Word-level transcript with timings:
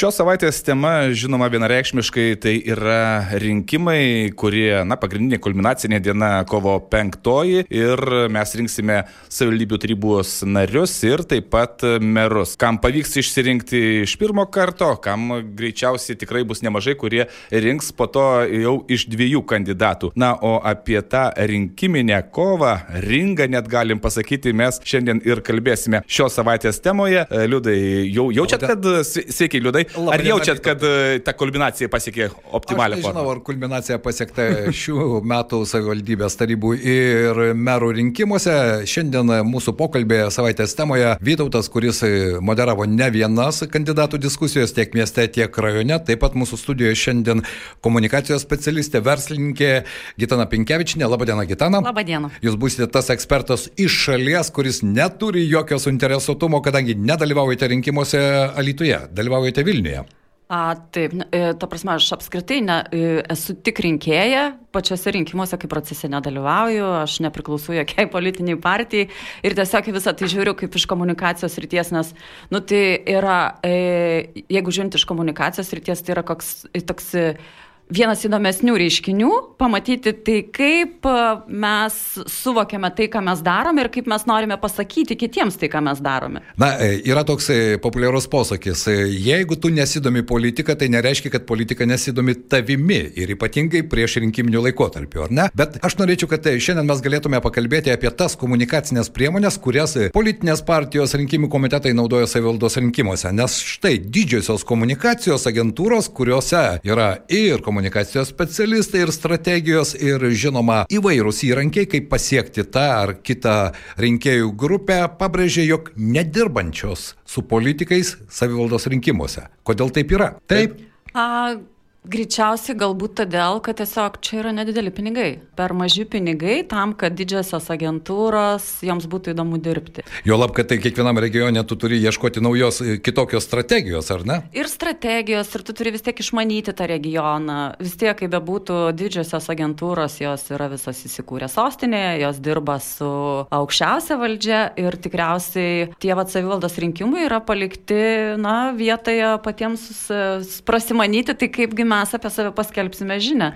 Šios 0.00 0.16
savaitės 0.16 0.62
tema, 0.64 1.10
žinoma, 1.12 1.50
vienareikšmiškai 1.52 2.38
tai 2.40 2.54
yra 2.72 3.34
rinkimai, 3.36 4.30
kurie, 4.32 4.78
na, 4.88 4.96
pagrindinė 4.96 5.36
kulminacinė 5.44 5.98
diena 6.00 6.30
kovo 6.48 6.78
penktoji 6.88 7.66
ir 7.68 8.00
mes 8.32 8.54
rinksime 8.56 8.96
savivaldybių 9.28 9.78
tarybos 9.82 10.30
narius 10.48 10.94
ir 11.04 11.20
taip 11.28 11.50
pat 11.52 11.84
merus. 12.00 12.54
Kam 12.56 12.78
pavyks 12.80 13.12
išsirinkti 13.20 13.82
iš 14.06 14.14
pirmo 14.22 14.46
karto, 14.48 14.88
kam 15.04 15.34
greičiausiai 15.58 16.16
tikrai 16.22 16.46
bus 16.48 16.64
nemažai, 16.64 16.96
kurie 16.96 17.28
rinks 17.52 17.92
po 17.92 18.08
to 18.08 18.24
jau 18.48 18.74
iš 18.88 19.04
dviejų 19.12 19.44
kandidatų. 19.52 20.14
Na, 20.16 20.32
o 20.40 20.54
apie 20.64 20.96
tą 21.04 21.26
rinkiminę 21.36 22.22
kovą, 22.32 22.72
ringą 23.04 23.50
net 23.52 23.68
galim 23.68 24.00
pasakyti, 24.00 24.56
mes 24.56 24.80
šiandien 24.80 25.20
ir 25.28 25.44
kalbėsime 25.44 26.00
šios 26.08 26.40
savaitės 26.40 26.80
temoje. 26.80 27.28
Liudai, 27.52 27.78
jau 28.08 28.30
jaučiat, 28.40 28.64
kad 28.72 28.90
sveiki, 29.12 29.60
Liudai. 29.60 29.89
Labai 29.96 30.14
Ar 30.14 30.22
jaučiat, 30.22 30.60
kad 30.62 30.82
e, 30.86 31.18
ta 31.24 31.32
kulminacija 31.34 31.88
pasiekė 31.90 32.28
optimalią 32.54 32.98
Aš 32.98 33.02
nežinau, 33.02 33.24
formą? 33.24 33.32
ar 33.34 33.40
kulminacija 33.46 33.98
pasiekta 34.02 34.46
šių 34.80 35.20
metų 35.26 35.62
savivaldybės 35.66 36.36
tarybų 36.38 36.72
ir 36.78 37.40
merų 37.58 37.90
rinkimuose. 37.98 38.54
Šiandien 38.90 39.32
mūsų 39.48 39.74
pokalbėje 39.78 40.28
savaitės 40.34 40.76
temoje 40.78 41.16
Vytautas, 41.24 41.70
kuris 41.72 42.02
moderavo 42.44 42.86
ne 42.86 43.08
vienas 43.10 43.64
kandidatų 43.70 44.20
diskusijos 44.22 44.74
tiek 44.76 44.94
mieste, 44.94 45.26
tiek 45.32 45.58
rajone. 45.64 45.98
Taip 46.06 46.22
pat 46.22 46.38
mūsų 46.38 46.60
studijoje 46.60 47.00
šiandien 47.00 47.42
komunikacijos 47.84 48.44
specialistė, 48.46 49.02
verslininkė 49.04 49.72
Gitana 50.20 50.46
Pinkevičinė. 50.50 51.08
Labadiena, 51.10 51.48
Gitana. 51.50 51.82
Labadiena. 51.84 52.30
Jūs 52.44 52.58
būsite 52.60 52.86
tas 52.94 53.10
ekspertas 53.10 53.68
iš 53.80 53.98
šalies, 54.06 54.52
kuris 54.54 54.84
neturi 54.86 55.46
jokio 55.50 55.80
suinteresuotumo, 55.82 56.62
kadangi 56.64 56.94
nedalyvaujate 56.94 57.72
rinkimuose 57.74 58.22
Alytuje, 58.60 58.98
dalyvaujate 59.16 59.64
Vilniuje. 59.64 59.69
A, 60.50 60.74
taip, 60.90 61.12
e, 61.30 61.40
ta 61.54 61.66
prasme, 61.70 61.92
aš 61.94 62.08
apskritai 62.16 62.56
ne, 62.66 62.80
e, 62.90 63.10
esu 63.30 63.54
tik 63.62 63.78
rinkėja, 63.84 64.48
pačiose 64.74 65.12
rinkimuose 65.14 65.54
kaip 65.62 65.70
procese 65.70 66.10
nedalyvauju, 66.10 66.88
aš 67.04 67.20
nepriklausau 67.22 67.76
jokiai 67.76 68.08
politiniai 68.16 68.58
partijai 68.58 69.06
ir 69.46 69.54
tiesiog 69.54 69.92
visą 69.94 70.10
tai 70.18 70.26
žiūriu 70.32 70.56
kaip 70.58 70.74
iš 70.74 70.88
komunikacijos 70.90 71.54
ryties, 71.62 71.92
nes, 71.94 72.10
nu 72.50 72.58
tai 72.66 72.82
yra, 73.14 73.38
e, 73.62 74.42
jeigu 74.50 74.74
žiūrint 74.74 74.98
iš 74.98 75.06
komunikacijos 75.06 75.70
ryties, 75.78 76.02
tai 76.02 76.16
yra 76.16 76.26
koks, 76.26 76.50
toks 76.82 77.14
vienas 77.90 78.22
įdomesnių 78.26 78.76
reiškinių, 78.80 79.30
pamatyti 79.60 80.12
tai, 80.24 80.38
kaip 80.54 81.06
e, 81.08 81.14
mes 81.62 81.96
suvokiame 82.30 82.90
tai, 82.96 83.08
ką 83.12 83.22
mes 83.26 83.42
darome 83.44 83.84
ir 83.84 83.90
kaip 83.92 84.08
mes 84.10 84.24
norime 84.28 84.56
pasakyti 84.60 85.16
kitiems 85.18 85.58
tai, 85.60 85.70
ką 85.72 85.82
mes 85.84 86.02
darome. 86.04 86.42
Na, 86.60 86.72
e, 86.82 87.00
yra 87.10 87.24
toks 87.26 87.50
e, 87.52 87.58
populiarus 87.82 88.28
posakis, 88.30 88.86
jeigu 89.10 89.58
tu 89.60 89.72
nesidomi 89.74 90.22
politika, 90.26 90.76
tai 90.78 90.90
nereiškia, 90.92 91.32
kad 91.34 91.46
politika 91.48 91.86
nesidomi 91.88 92.36
tavimi 92.50 93.00
ir 93.20 93.34
ypatingai 93.34 93.82
prieš 93.90 94.20
rinkiminių 94.24 94.64
laikotarpių, 94.68 95.26
ar 95.26 95.34
ne? 95.34 95.48
Bet 95.58 95.80
aš 95.86 95.98
norėčiau, 96.00 96.30
kad 96.30 96.46
šiandien 96.46 96.88
mes 96.88 97.02
galėtume 97.04 97.42
pakalbėti 97.44 97.92
apie 97.94 98.12
tas 98.14 98.38
komunikacinės 98.40 99.10
priemonės, 99.14 99.58
kurias 99.62 99.96
politinės 100.14 100.62
partijos 100.66 101.16
rinkimų 101.18 101.50
komitetai 101.52 101.92
naudoja 101.96 102.30
savivaldos 102.30 102.78
rinkimuose. 102.80 103.32
Nes 103.34 103.58
štai 103.74 103.96
didžiosios 104.02 104.64
komunikacijos 104.68 105.48
agentūros, 105.50 106.10
kuriuose 106.14 106.64
yra 106.86 107.10
ir 107.32 107.60
komunikacijos 107.64 107.79
specialistai, 108.28 109.04
ir 109.06 109.12
strategijos, 109.14 109.94
ir 109.96 110.22
žinoma 110.36 110.84
įvairūs 110.92 111.42
įrankiai, 111.48 111.88
kaip 111.90 112.10
pasiekti 112.12 112.66
tą 112.68 112.84
ar 113.00 113.14
kitą 113.24 113.56
rinkėjų 114.00 114.52
grupę, 114.60 115.00
pabrėžė, 115.20 115.64
jog 115.70 115.90
nedirbančios 115.96 117.14
su 117.24 117.42
politikais 117.42 118.16
savivaldos 118.28 118.88
rinkimuose. 118.90 119.48
Kodėl 119.64 119.92
taip 119.94 120.12
yra? 120.16 120.32
Taip. 120.50 120.78
A, 121.14 121.56
greičiausiai 122.08 122.76
galbūt 122.80 123.18
todėl, 123.20 123.60
kad 123.64 123.76
tiesiog 123.80 124.16
čia 124.24 124.38
yra 124.40 124.52
nedideli 124.56 124.92
pinigai. 124.94 125.30
Per 125.56 125.74
maži 125.76 126.06
pinigai 126.08 126.62
tam, 126.68 126.94
kad 126.96 127.12
didžiosios 127.16 127.68
agentūros 127.72 128.68
joms 128.86 129.04
būtų 129.10 129.34
įdomu 129.34 129.60
dirbti. 129.60 130.04
Jo 130.24 130.38
lab, 130.40 130.54
kad 130.56 130.70
tai 130.70 130.80
kiekvienam 130.80 131.20
regione 131.20 131.62
tu 131.68 131.76
turi 131.80 132.00
ieškoti 132.00 132.40
naujos, 132.44 132.80
e, 132.80 132.96
kitokios 133.04 133.44
strategijos, 133.44 134.08
ar 134.14 134.24
ne? 134.24 134.38
Ir 134.56 134.70
strategijos, 134.72 135.52
ir 135.54 135.64
tu 135.66 135.76
turi 135.76 135.92
vis 135.92 136.04
tiek 136.06 136.16
išmanyti 136.24 136.72
tą 136.76 136.88
regioną. 136.88 137.58
Vis 137.80 137.96
tiek, 138.00 138.16
kaip 138.16 138.32
bebūtų, 138.32 138.78
didžiosios 138.96 139.50
agentūros, 139.52 140.16
jos 140.24 140.46
yra 140.54 140.70
visas 140.72 141.04
įsikūrę 141.04 141.50
sostinėje, 141.52 142.16
jos 142.24 142.40
dirba 142.40 142.78
su 142.80 143.10
aukščiausia 143.52 144.16
valdžia 144.20 144.62
ir 144.80 144.96
tikriausiai 144.96 145.90
tie 146.00 146.16
vat 146.16 146.32
savivaldos 146.32 146.80
rinkimai 146.80 147.26
yra 147.28 147.42
palikti, 147.44 148.00
na, 148.40 148.72
vietoje 148.76 149.36
patiems 149.44 149.84
prasimanyti, 150.64 151.36
tai 151.36 151.52
kaipgi 151.52 151.89
mes 151.90 152.14
apie 152.16 152.30
save 152.32 152.52
paskelbsime 152.56 153.18
žinę. 153.22 153.50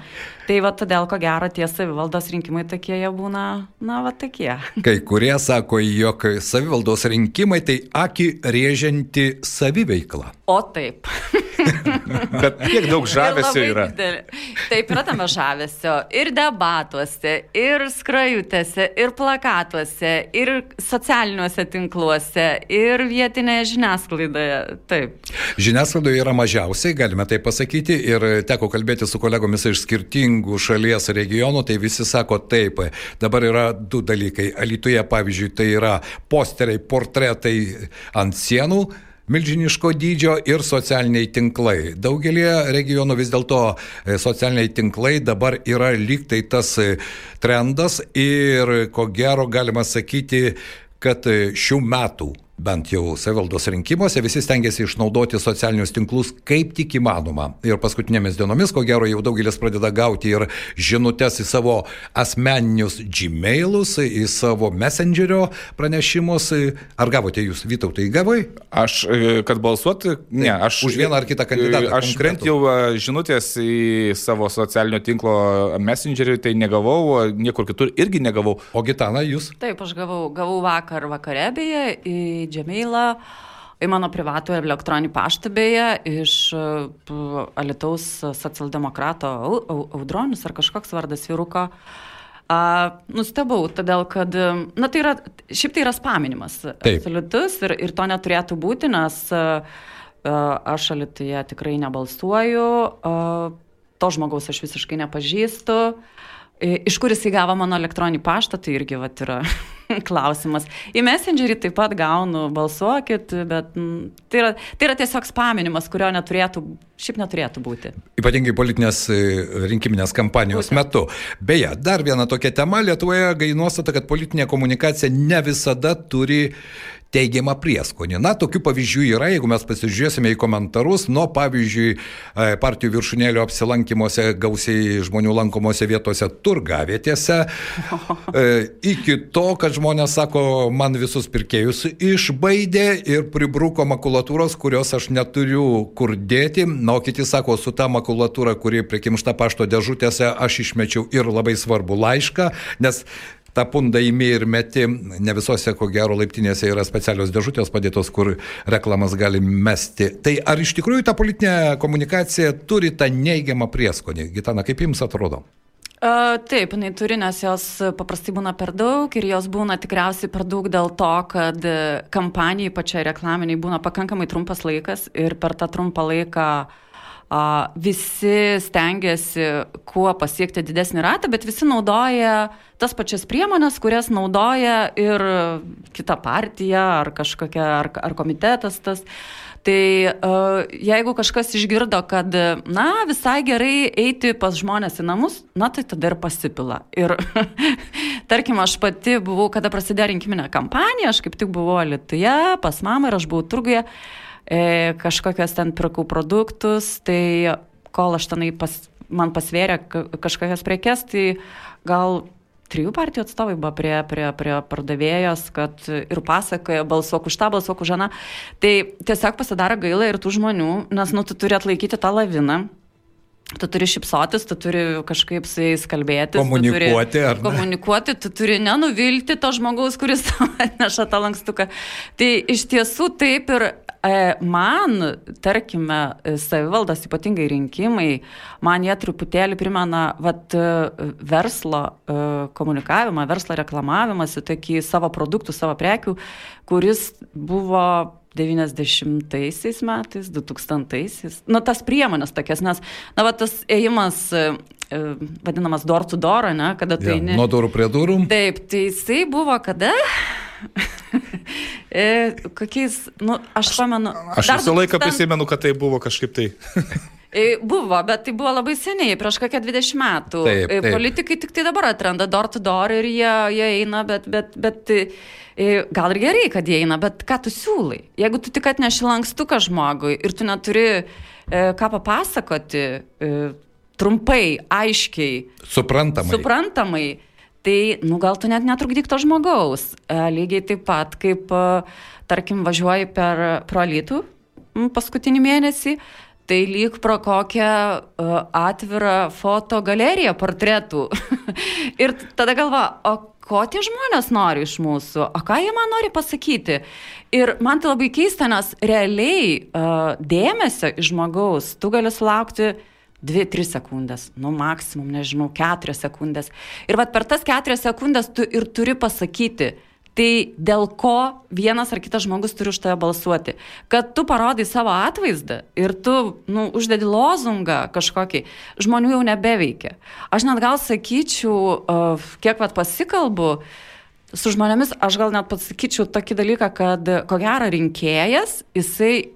Tai 0.49 0.59
va 0.65 0.75
todėl, 0.77 1.07
ko 1.11 1.19
gero, 1.23 1.49
tie 1.53 1.69
savivaldos 1.71 2.31
rinkimai 2.35 2.67
tokie 2.71 2.99
jie 2.99 3.13
būna, 3.15 3.45
na, 3.81 4.03
va 4.05 4.15
tokie. 4.17 4.53
Kai 4.87 4.99
kurie 5.07 5.35
sako, 5.41 5.81
jog 5.85 6.29
savivaldos 6.45 7.07
rinkimai 7.15 7.63
tai 7.67 7.81
aki 8.05 8.31
rėžianti 8.45 9.31
saviveikla. 9.47 10.35
O 10.51 10.61
taip. 10.75 11.11
Bet 12.43 12.61
kiek 12.65 12.87
daug 12.91 13.07
žavesio 13.09 13.63
yra. 13.71 13.87
didelė. 13.91 14.23
Taip 14.71 14.91
yra 14.93 15.05
tame 15.07 15.27
žavesio. 15.31 15.95
Ir 16.15 16.31
debatuose, 16.35 17.35
ir 17.57 17.87
skrajutėse, 17.93 18.89
ir 19.01 19.15
plakatuose, 19.19 20.13
ir 20.37 20.53
socialiniuose 20.83 21.67
tinkluose, 21.73 22.47
ir 22.73 23.05
vietinėje 23.11 23.71
žiniasklaidoje. 23.75 24.59
Taip. 24.91 25.33
Žiniasklaidoje 25.61 26.23
yra 26.23 26.35
mažiausiai, 26.37 26.97
galime 26.99 27.27
tai 27.31 27.41
pasakyti, 27.45 27.97
ir 28.11 28.29
teko 28.49 28.71
kalbėti 28.73 29.09
su 29.09 29.21
kolegomis 29.23 29.67
iš 29.71 29.85
skirtingų 29.85 30.59
šalies 30.61 31.11
regionų, 31.17 31.65
tai 31.69 31.79
visi 31.83 32.07
sako 32.09 32.41
taip. 32.51 32.83
Dabar 33.23 33.49
yra 33.49 33.67
du 33.75 34.03
dalykai. 34.05 34.51
Alytuje, 34.65 35.01
pavyzdžiui, 35.09 35.51
tai 35.57 35.71
yra 35.77 35.97
posteriai, 36.31 36.81
portretai 36.91 37.57
ant 38.19 38.37
sienų. 38.37 38.85
Milžiniško 39.25 39.95
dydžio 39.97 40.35
ir 40.45 40.61
socialiniai 40.61 41.31
tinklai. 41.33 41.95
Daugelį 41.97 42.43
regionų 42.77 43.17
vis 43.17 43.31
dėlto 43.33 43.61
e, 43.73 44.19
socialiniai 44.21 44.69
tinklai 44.77 45.15
dabar 45.25 45.57
yra 45.65 45.95
lyg 45.97 46.27
tai 46.29 46.43
tas 46.45 46.75
e, 46.77 46.99
trendas 47.41 48.03
ir 48.13 48.91
ko 48.93 49.07
gero 49.09 49.47
galima 49.49 49.81
sakyti, 49.81 50.51
kad 51.01 51.25
e, 51.25 51.55
šių 51.57 51.81
metų 51.81 52.35
bent 52.59 52.93
jau 52.93 53.17
savivaldos 53.19 53.67
rinkimuose 53.73 54.21
visi 54.23 54.43
stengiasi 54.43 54.85
išnaudoti 54.87 55.39
socialinius 55.43 55.93
tinklus 55.95 56.31
kaip 56.47 56.75
tik 56.77 56.95
įmanoma. 57.01 57.51
Ir 57.67 57.81
paskutinėmis 57.83 58.39
dienomis, 58.39 58.73
ko 58.75 58.85
gero, 58.87 59.09
jau 59.11 59.23
daugelis 59.27 59.59
pradeda 59.61 59.91
gauti 59.95 60.31
ir 60.35 60.47
žinutės 60.79 61.41
į 61.43 61.47
savo 61.49 61.75
asmeninius 62.15 63.01
gmailus, 63.03 63.97
į 63.99 64.27
savo 64.31 64.71
messengerio 64.71 65.49
pranešimus. 65.79 66.53
Ar 67.01 67.11
gavote 67.13 67.43
jūs, 67.43 67.65
Vytautai, 67.67 68.07
gavai? 68.13 68.45
Aš, 68.71 69.01
e, 69.09 69.43
kad 69.47 69.59
balsuoti, 69.65 70.15
ne, 70.31 70.51
aš. 70.53 70.83
Už 70.87 70.99
vieną 71.01 71.19
ar 71.19 71.27
kitą 71.27 71.47
kandidatą 71.49 71.91
Aš 71.97 72.13
konkretų. 72.13 72.23
bent 72.29 72.47
jau 72.47 72.57
e, 72.71 72.99
žinutės 73.03 73.51
į 73.59 74.15
savo 74.19 74.49
socialinio 74.53 75.01
tinklo 75.05 75.35
messengerį 75.83 76.39
tai 76.45 76.55
negavau, 76.59 77.25
niekur 77.35 77.67
kitur 77.67 77.91
irgi 77.99 78.23
negavau. 78.23 78.59
O 78.73 78.85
Gitana, 78.87 79.25
jūs? 79.27 79.51
Taip, 79.59 79.81
aš 79.83 79.95
gavau, 79.97 80.29
gavau 80.35 80.61
vakar 80.65 81.09
vakare 81.11 81.49
beje 81.57 81.85
į 82.05 82.19
Džemėlą. 82.51 83.07
Į 83.83 83.89
mano 83.91 84.09
privatų 84.13 84.55
elektroninį 84.57 85.11
paštą 85.13 85.51
beje 85.53 85.87
iš 86.07 86.35
e, 86.55 86.61
Alitaus 87.59 88.05
socialdemokrato 88.39 89.29
Au- 89.29 89.63
Au- 89.69 89.87
Audronius 89.99 90.45
ar 90.47 90.55
kažkoks 90.57 90.95
vardas 90.95 91.27
vyruko. 91.29 91.67
A, 92.45 92.61
nustebau, 93.09 93.67
todėl 93.73 94.05
kad, 94.09 94.35
e, 94.37 94.47
na 94.77 94.89
tai 94.93 95.03
yra, 95.03 95.15
šiaip 95.51 95.75
tai 95.75 95.85
yra 95.87 95.93
spaminimas 95.97 96.61
Taip. 96.63 96.85
absoliutus 97.01 97.59
ir, 97.65 97.75
ir 97.89 97.93
to 97.97 98.07
neturėtų 98.09 98.57
būti, 98.61 98.89
nes 98.93 99.19
a, 99.33 99.45
a, 99.65 100.35
aš 100.77 100.91
Alituje 100.95 101.45
tikrai 101.55 101.75
nebalsuoju, 101.83 102.69
a, 103.03 103.15
to 103.99 104.11
žmogaus 104.15 104.49
aš 104.53 104.61
visiškai 104.69 105.01
nepažįstu. 105.03 105.79
I- 105.97 106.25
Iš 106.63 106.99
kur 107.03 107.11
jisai 107.11 107.33
gavo 107.35 107.57
mano 107.59 107.77
elektroninį 107.81 108.21
paštą, 108.25 108.61
tai 108.63 108.77
irgi 108.79 108.97
vat, 109.01 109.19
yra 109.25 109.41
klausimas. 110.09 110.69
Į 110.95 111.03
Messengerį 111.05 111.57
taip 111.65 111.75
pat 111.77 111.97
gaunu, 111.99 112.47
balsuokit, 112.55 113.35
bet 113.51 113.75
tai 113.75 114.41
yra, 114.41 114.53
tai 114.79 114.89
yra 114.89 114.97
tiesiog 115.01 115.27
spaminimas, 115.29 115.91
kurio 115.93 116.13
neturėtų 116.15 116.63
šiaip 117.05 117.19
neturėtų 117.19 117.63
būti. 117.65 117.91
Ypatingai 118.23 118.55
politinės 118.57 119.03
e, 119.11 119.21
rinkiminės 119.67 120.15
kampanijos 120.15 120.71
Būtent. 120.71 120.79
metu. 120.79 121.05
Beje, 121.43 121.75
dar 121.83 122.07
viena 122.07 122.29
tokia 122.31 122.55
tema 122.55 122.85
Lietuvoje 122.87 123.35
gai 123.41 123.51
nuostata, 123.59 123.93
kad 123.97 124.07
politinė 124.11 124.47
komunikacija 124.51 125.11
ne 125.13 125.43
visada 125.45 125.97
turi 125.99 126.55
teigiamą 127.15 127.55
prieskonį. 127.63 128.19
Na, 128.23 128.35
tokių 128.39 128.61
pavyzdžių 128.65 129.05
yra, 129.15 129.31
jeigu 129.33 129.49
mes 129.51 129.65
pasižiūrėsime 129.69 130.33
į 130.35 130.39
komentarus, 130.41 131.07
nuo 131.13 131.27
pavyzdžiui 131.35 131.91
e, 131.95 131.99
partijų 132.61 132.97
viršūnėlio 132.97 133.45
apsilankimuose 133.45 134.27
gausiai 134.41 135.01
žmonių 135.07 135.37
lankomose 135.39 135.87
vietose 135.91 136.29
turgavietėse, 136.45 137.39
e, 137.47 138.47
iki 138.95 139.19
to, 139.35 139.47
kad 139.61 139.77
žmonės 139.77 140.17
sako, 140.19 140.45
man 140.75 140.99
visus 140.99 141.29
pirkėjus 141.31 141.85
išbaidė 141.95 142.87
ir 143.11 143.29
pribruko 143.35 143.87
makulatūros, 143.89 144.59
kurios 144.61 144.95
aš 144.97 145.11
neturiu 145.15 145.85
kur 145.99 146.17
dėti, 146.19 146.67
na, 146.67 146.99
o 146.99 147.05
kiti 147.05 147.27
sako, 147.29 147.59
su 147.61 147.75
ta 147.77 147.89
makulatūra, 147.93 148.57
kuri 148.61 148.85
prikimšta 148.87 149.37
pašto 149.39 149.69
dėžutėse, 149.71 150.33
aš 150.35 150.61
išmečiau 150.67 151.07
ir 151.15 151.31
labai 151.31 151.57
svarbu 151.59 151.99
laišką, 151.99 152.51
nes 152.85 153.05
tą 153.55 153.65
pundą 153.71 154.03
įmi 154.03 154.29
ir 154.37 154.47
meti. 154.51 154.87
Ne 155.23 155.35
visose, 155.37 155.75
ko 155.79 155.89
gero, 155.93 156.17
laiptinėse 156.19 156.69
yra 156.71 156.85
specialios 156.87 157.33
dėžutės 157.35 157.73
padėtos, 157.75 158.11
kur 158.15 158.35
reklamas 158.71 159.17
gali 159.19 159.41
mesti. 159.41 160.11
Tai 160.25 160.37
ar 160.53 160.61
iš 160.61 160.75
tikrųjų 160.81 161.07
ta 161.07 161.17
politinė 161.19 161.77
komunikacija 161.83 162.55
turi 162.69 162.95
tą 162.99 163.11
neigiamą 163.13 163.71
prieskonį? 163.73 164.31
Gitana, 164.35 164.67
kaip 164.67 164.83
jums 164.85 165.05
atrodo? 165.05 165.45
Taip, 166.05 166.75
jinai 166.75 166.91
turi, 166.93 167.17
nes 167.17 167.39
jos 167.41 167.65
paprastai 167.97 168.35
būna 168.37 168.53
per 168.59 168.75
daug 168.77 169.15
ir 169.17 169.25
jos 169.31 169.47
būna 169.49 169.79
tikriausiai 169.81 170.29
per 170.29 170.43
daug 170.45 170.67
dėl 170.69 170.91
to, 170.99 171.13
kad 171.31 171.69
kampanijai 172.13 172.75
pačiai 172.77 173.07
reklaminiai 173.09 173.57
būna 173.57 173.79
pakankamai 173.81 174.27
trumpas 174.29 174.67
laikas 174.69 175.07
ir 175.17 175.39
per 175.41 175.55
tą 175.57 175.71
trumpą 175.73 176.05
laiką 176.11 176.49
uh, 176.67 176.81
visi 177.77 178.59
stengiasi 178.63 179.47
kuo 179.89 180.11
pasiekti 180.19 180.65
didesnį 180.67 181.05
ratą, 181.05 181.31
bet 181.33 181.47
visi 181.47 181.67
naudoja 181.69 182.51
tas 182.81 182.95
pačias 182.97 183.25
priemonės, 183.31 183.79
kurias 183.83 184.11
naudoja 184.13 184.91
ir 184.99 185.25
kita 185.95 186.19
partija 186.23 186.85
ar 187.01 187.11
kažkokia, 187.17 187.65
ar, 187.81 187.91
ar 188.03 188.15
komitetas 188.19 188.79
tas. 188.85 189.03
Tai 189.65 189.81
jeigu 190.85 191.15
kažkas 191.17 191.55
išgirdo, 191.57 192.03
kad, 192.05 192.35
na, 192.69 192.89
visai 193.09 193.39
gerai 193.47 193.87
eiti 193.89 194.35
pas 194.37 194.53
žmonės 194.59 195.01
į 195.01 195.07
namus, 195.09 195.39
na, 195.57 195.71
tai 195.73 195.87
tada 195.89 196.11
ir 196.11 196.19
pasipila. 196.21 196.83
Ir, 196.93 197.15
tarkim, 198.31 198.61
aš 198.61 198.77
pati 198.83 199.17
buvau, 199.25 199.49
kada 199.55 199.73
prasidėjo 199.73 200.11
rinkiminė 200.13 200.51
kampanija, 200.53 201.15
aš 201.15 201.23
kaip 201.25 201.41
tik 201.41 201.49
buvau 201.55 201.81
Lietuvoje, 201.89 202.59
pas 202.61 202.83
mamą 202.85 203.09
ir 203.09 203.17
aš 203.17 203.29
buvau 203.31 203.49
turguje. 203.49 203.87
E, 204.45 204.93
kažkokias 205.01 205.57
ten 205.57 205.73
pirkau 205.73 206.05
produktus, 206.09 206.99
tai 207.05 207.57
kol 207.95 208.19
aš 208.19 208.29
tenai 208.33 208.51
pas, 208.53 208.73
man 209.09 209.33
pasvėrė 209.33 209.79
kažkokias 210.21 210.65
prekes, 210.67 211.07
tai 211.09 211.27
gal 211.89 212.25
trijų 212.75 212.93
partijų 212.95 213.25
atstovai 213.25 213.57
buvo 213.57 213.73
prie, 213.77 213.95
prie, 214.11 214.27
prie 214.37 214.55
pardavėjos, 214.69 215.49
kad 215.55 215.85
ir 215.89 216.23
pasakoja, 216.25 216.87
balsuok 216.89 217.29
už 217.31 217.37
tą, 217.41 217.51
balsuok 217.55 217.85
už 217.85 217.95
aną. 217.97 218.09
Tai 218.63 218.73
tiesiog 219.07 219.37
pasidaro 219.39 219.79
gaila 219.81 220.11
ir 220.11 220.21
tų 220.21 220.39
žmonių, 220.39 220.73
nes, 220.95 221.15
nu, 221.15 221.27
tu 221.27 221.37
turi 221.39 221.57
atlaikyti 221.59 222.01
tą 222.01 222.15
laviną. 222.15 222.65
Tu 223.61 223.69
turi 223.69 223.87
šipsotis, 223.87 224.47
tu 224.49 224.57
turi 224.59 224.83
kažkaip 225.07 225.45
su 225.47 225.61
jais 225.63 225.83
kalbėti. 225.87 226.41
Komunikuoti, 226.41 227.19
tu 227.21 227.27
ar 227.29 227.39
ne? 227.39 227.45
Komunikuoti, 227.45 228.15
tu 228.19 228.31
turi 228.33 228.57
nenuvilti 228.59 229.37
to 229.39 229.51
žmogaus, 229.55 229.99
kuris 230.01 230.25
atneša 230.65 231.05
tą 231.13 231.21
lankstuką. 231.27 231.69
Tai 232.19 232.31
iš 232.51 232.65
tiesų 232.73 233.11
taip 233.21 233.53
ir 233.53 233.67
man, 234.45 234.99
tarkime, 235.45 236.01
savivaldos 236.41 237.07
ypatingai 237.09 237.47
rinkimai, 237.53 238.09
man 238.65 238.85
jie 238.85 238.97
truputėlį 239.05 239.57
primena 239.61 240.03
vat, 240.23 240.53
verslo 241.25 241.85
e, 241.89 242.19
komunikavimą, 242.59 243.25
verslo 243.31 243.57
reklamavimas, 243.61 244.37
tokį 244.45 244.83
savo 244.85 245.09
produktų, 245.15 245.57
savo 245.57 245.77
prekių, 245.81 246.19
kuris 246.69 247.13
buvo 247.33 247.87
90-aisiais 248.35 249.83
metais, 249.87 250.31
2000-aisiais. 250.35 251.43
Nu, 251.47 251.63
tas 251.65 251.83
priemonės 251.87 252.35
tokias, 252.35 252.63
nes, 252.65 252.81
na, 253.15 253.27
va, 253.27 253.33
tas 253.37 253.61
ėjimas, 253.71 254.27
e, 254.35 254.47
vadinamas 255.47 255.87
door 255.87 256.07
to 256.09 256.19
door, 256.21 256.51
ne, 256.57 256.75
kada 256.81 256.99
tai... 257.01 257.21
Ja, 257.21 257.39
nuo 257.39 257.47
durų 257.51 257.71
prie 257.75 257.89
durų. 257.93 258.19
Taip, 258.31 258.65
tai 258.71 258.89
jisai 258.89 259.23
buvo 259.31 259.57
kada? 259.63 259.95
e, 261.91 262.35
kokiais, 262.55 263.01
nu, 263.21 263.39
aš 263.57 263.73
pamenu. 263.77 264.13
Aš 264.37 264.53
visą 264.59 264.77
laiką 264.77 265.01
prisimenu, 265.03 265.47
kad 265.49 265.63
tai 265.65 265.75
buvo 265.79 266.01
kažkaip 266.03 266.35
tai. 266.37 266.53
E, 267.35 267.57
buvo, 267.59 267.99
bet 268.07 268.21
tai 268.23 268.31
buvo 268.39 268.53
labai 268.55 268.77
seniai, 268.79 269.17
prieš 269.19 269.41
kokią 269.43 269.59
20 269.59 269.97
metų. 269.99 270.43
Taip, 270.47 270.69
e, 270.71 270.77
taip. 270.85 270.85
Politikai 270.95 271.37
tik 271.43 271.51
tai 271.51 271.65
dabar 271.67 271.89
atranda 271.89 272.29
door 272.31 272.47
to 272.47 272.61
door 272.63 272.95
ir 272.95 273.09
jie, 273.09 273.33
jie 273.57 273.71
eina, 273.81 274.05
bet, 274.07 274.29
bet, 274.31 274.55
bet 274.55 274.93
gal 275.99 276.15
ir 276.15 276.21
gerai, 276.23 276.45
kad 276.55 276.71
jie 276.71 276.79
eina, 276.85 276.95
bet 277.03 277.25
ką 277.27 277.41
tu 277.43 277.51
siūlai? 277.51 278.05
Jeigu 278.23 278.39
tu 278.39 278.55
tik 278.55 278.71
atneši 278.71 279.09
lankstuką 279.09 279.59
žmogui 279.67 280.15
ir 280.15 280.37
tu 280.39 280.47
neturi 280.47 280.87
ką 281.51 281.91
papasakoti 281.97 282.87
trumpai, 283.99 284.47
aiškiai, 284.71 285.43
suprantamai. 285.75 286.39
suprantamai 286.39 287.07
tai, 287.65 287.99
nu, 288.05 288.21
gal 288.23 288.37
tu 288.41 288.51
net 288.51 288.67
netrukdyk 288.67 289.09
to 289.11 289.19
žmogaus. 289.23 289.95
E, 290.07 290.19
lygiai 290.35 290.65
taip 290.69 290.85
pat, 290.89 291.17
kaip, 291.21 291.49
e, 291.49 291.83
tarkim, 292.31 292.63
važiuoji 292.67 293.11
per 293.17 293.45
prolytų 293.71 294.23
paskutinį 294.95 295.43
mėnesį, 295.43 295.99
tai 296.51 296.65
lyg 296.69 296.99
pro 297.01 297.17
kokią 297.25 297.69
uh, 298.21 298.33
atvirą 298.53 299.31
fotogaleriją 299.33 300.35
portretų. 300.37 301.07
ir 302.03 302.13
tada 302.37 302.57
galva, 302.59 302.83
o 303.07 303.15
ko 303.45 303.63
tie 303.69 303.83
žmonės 303.85 304.31
nori 304.35 304.65
iš 304.67 304.79
mūsų, 304.85 305.23
o 305.25 305.43
ką 305.45 305.61
jie 305.63 305.73
man 305.77 305.93
nori 305.93 306.11
pasakyti. 306.13 306.81
Ir 307.35 307.57
man 307.65 307.81
tai 307.81 307.93
labai 307.93 308.11
keista, 308.15 308.49
nes 308.51 308.73
realiai 308.85 309.65
dėmesio 310.21 310.93
iš 310.95 311.13
žmogaus 311.13 311.75
tu 311.81 311.91
gali 311.93 312.13
sulaukti 312.13 312.75
2-3 313.25 313.65
sekundės, 313.77 314.29
nu 314.37 314.53
maksimum, 314.55 315.09
nežinau, 315.15 315.49
4 315.57 315.97
sekundės. 315.97 316.53
Ir 316.89 317.01
vad 317.01 317.13
per 317.15 317.27
tas 317.29 317.45
4 317.47 317.79
sekundės 317.81 318.31
tu 318.37 318.45
ir 318.45 318.69
turi 318.77 318.97
pasakyti, 318.99 319.75
tai 320.15 320.55
dėl 320.55 320.87
ko 320.95 321.43
vienas 321.51 321.91
ar 321.93 321.99
kitas 322.03 322.23
žmogus 322.25 322.55
turi 322.55 322.71
už 322.71 322.79
tave 322.83 322.95
balsuoti. 323.03 323.57
Kad 323.91 324.13
tu 324.15 324.23
parodai 324.29 324.67
savo 324.67 324.93
atvaizdą 324.95 325.65
ir 325.79 325.95
tu 326.07 326.39
nu, 326.47 326.69
uždedi 326.71 327.07
lozungą 327.09 327.89
kažkokį, 327.95 328.45
žmonių 328.79 329.17
jau 329.17 329.25
nebeveikia. 329.27 329.97
Aš 330.31 330.47
net 330.47 330.63
gal 330.63 330.79
sakyčiau, 330.79 331.57
uh, 331.83 332.29
kiek 332.45 332.63
vad 332.63 332.77
pasikalbu, 332.79 333.51
su 334.35 334.55
žmonėmis, 334.55 334.95
aš 335.03 335.19
gal 335.19 335.35
net 335.35 335.51
pasakyčiau 335.51 336.07
tokį 336.11 336.39
dalyką, 336.39 336.71
kad 336.75 337.11
ko 337.31 337.41
gero 337.43 337.67
rinkėjas, 337.75 338.63
jisai 338.75 339.35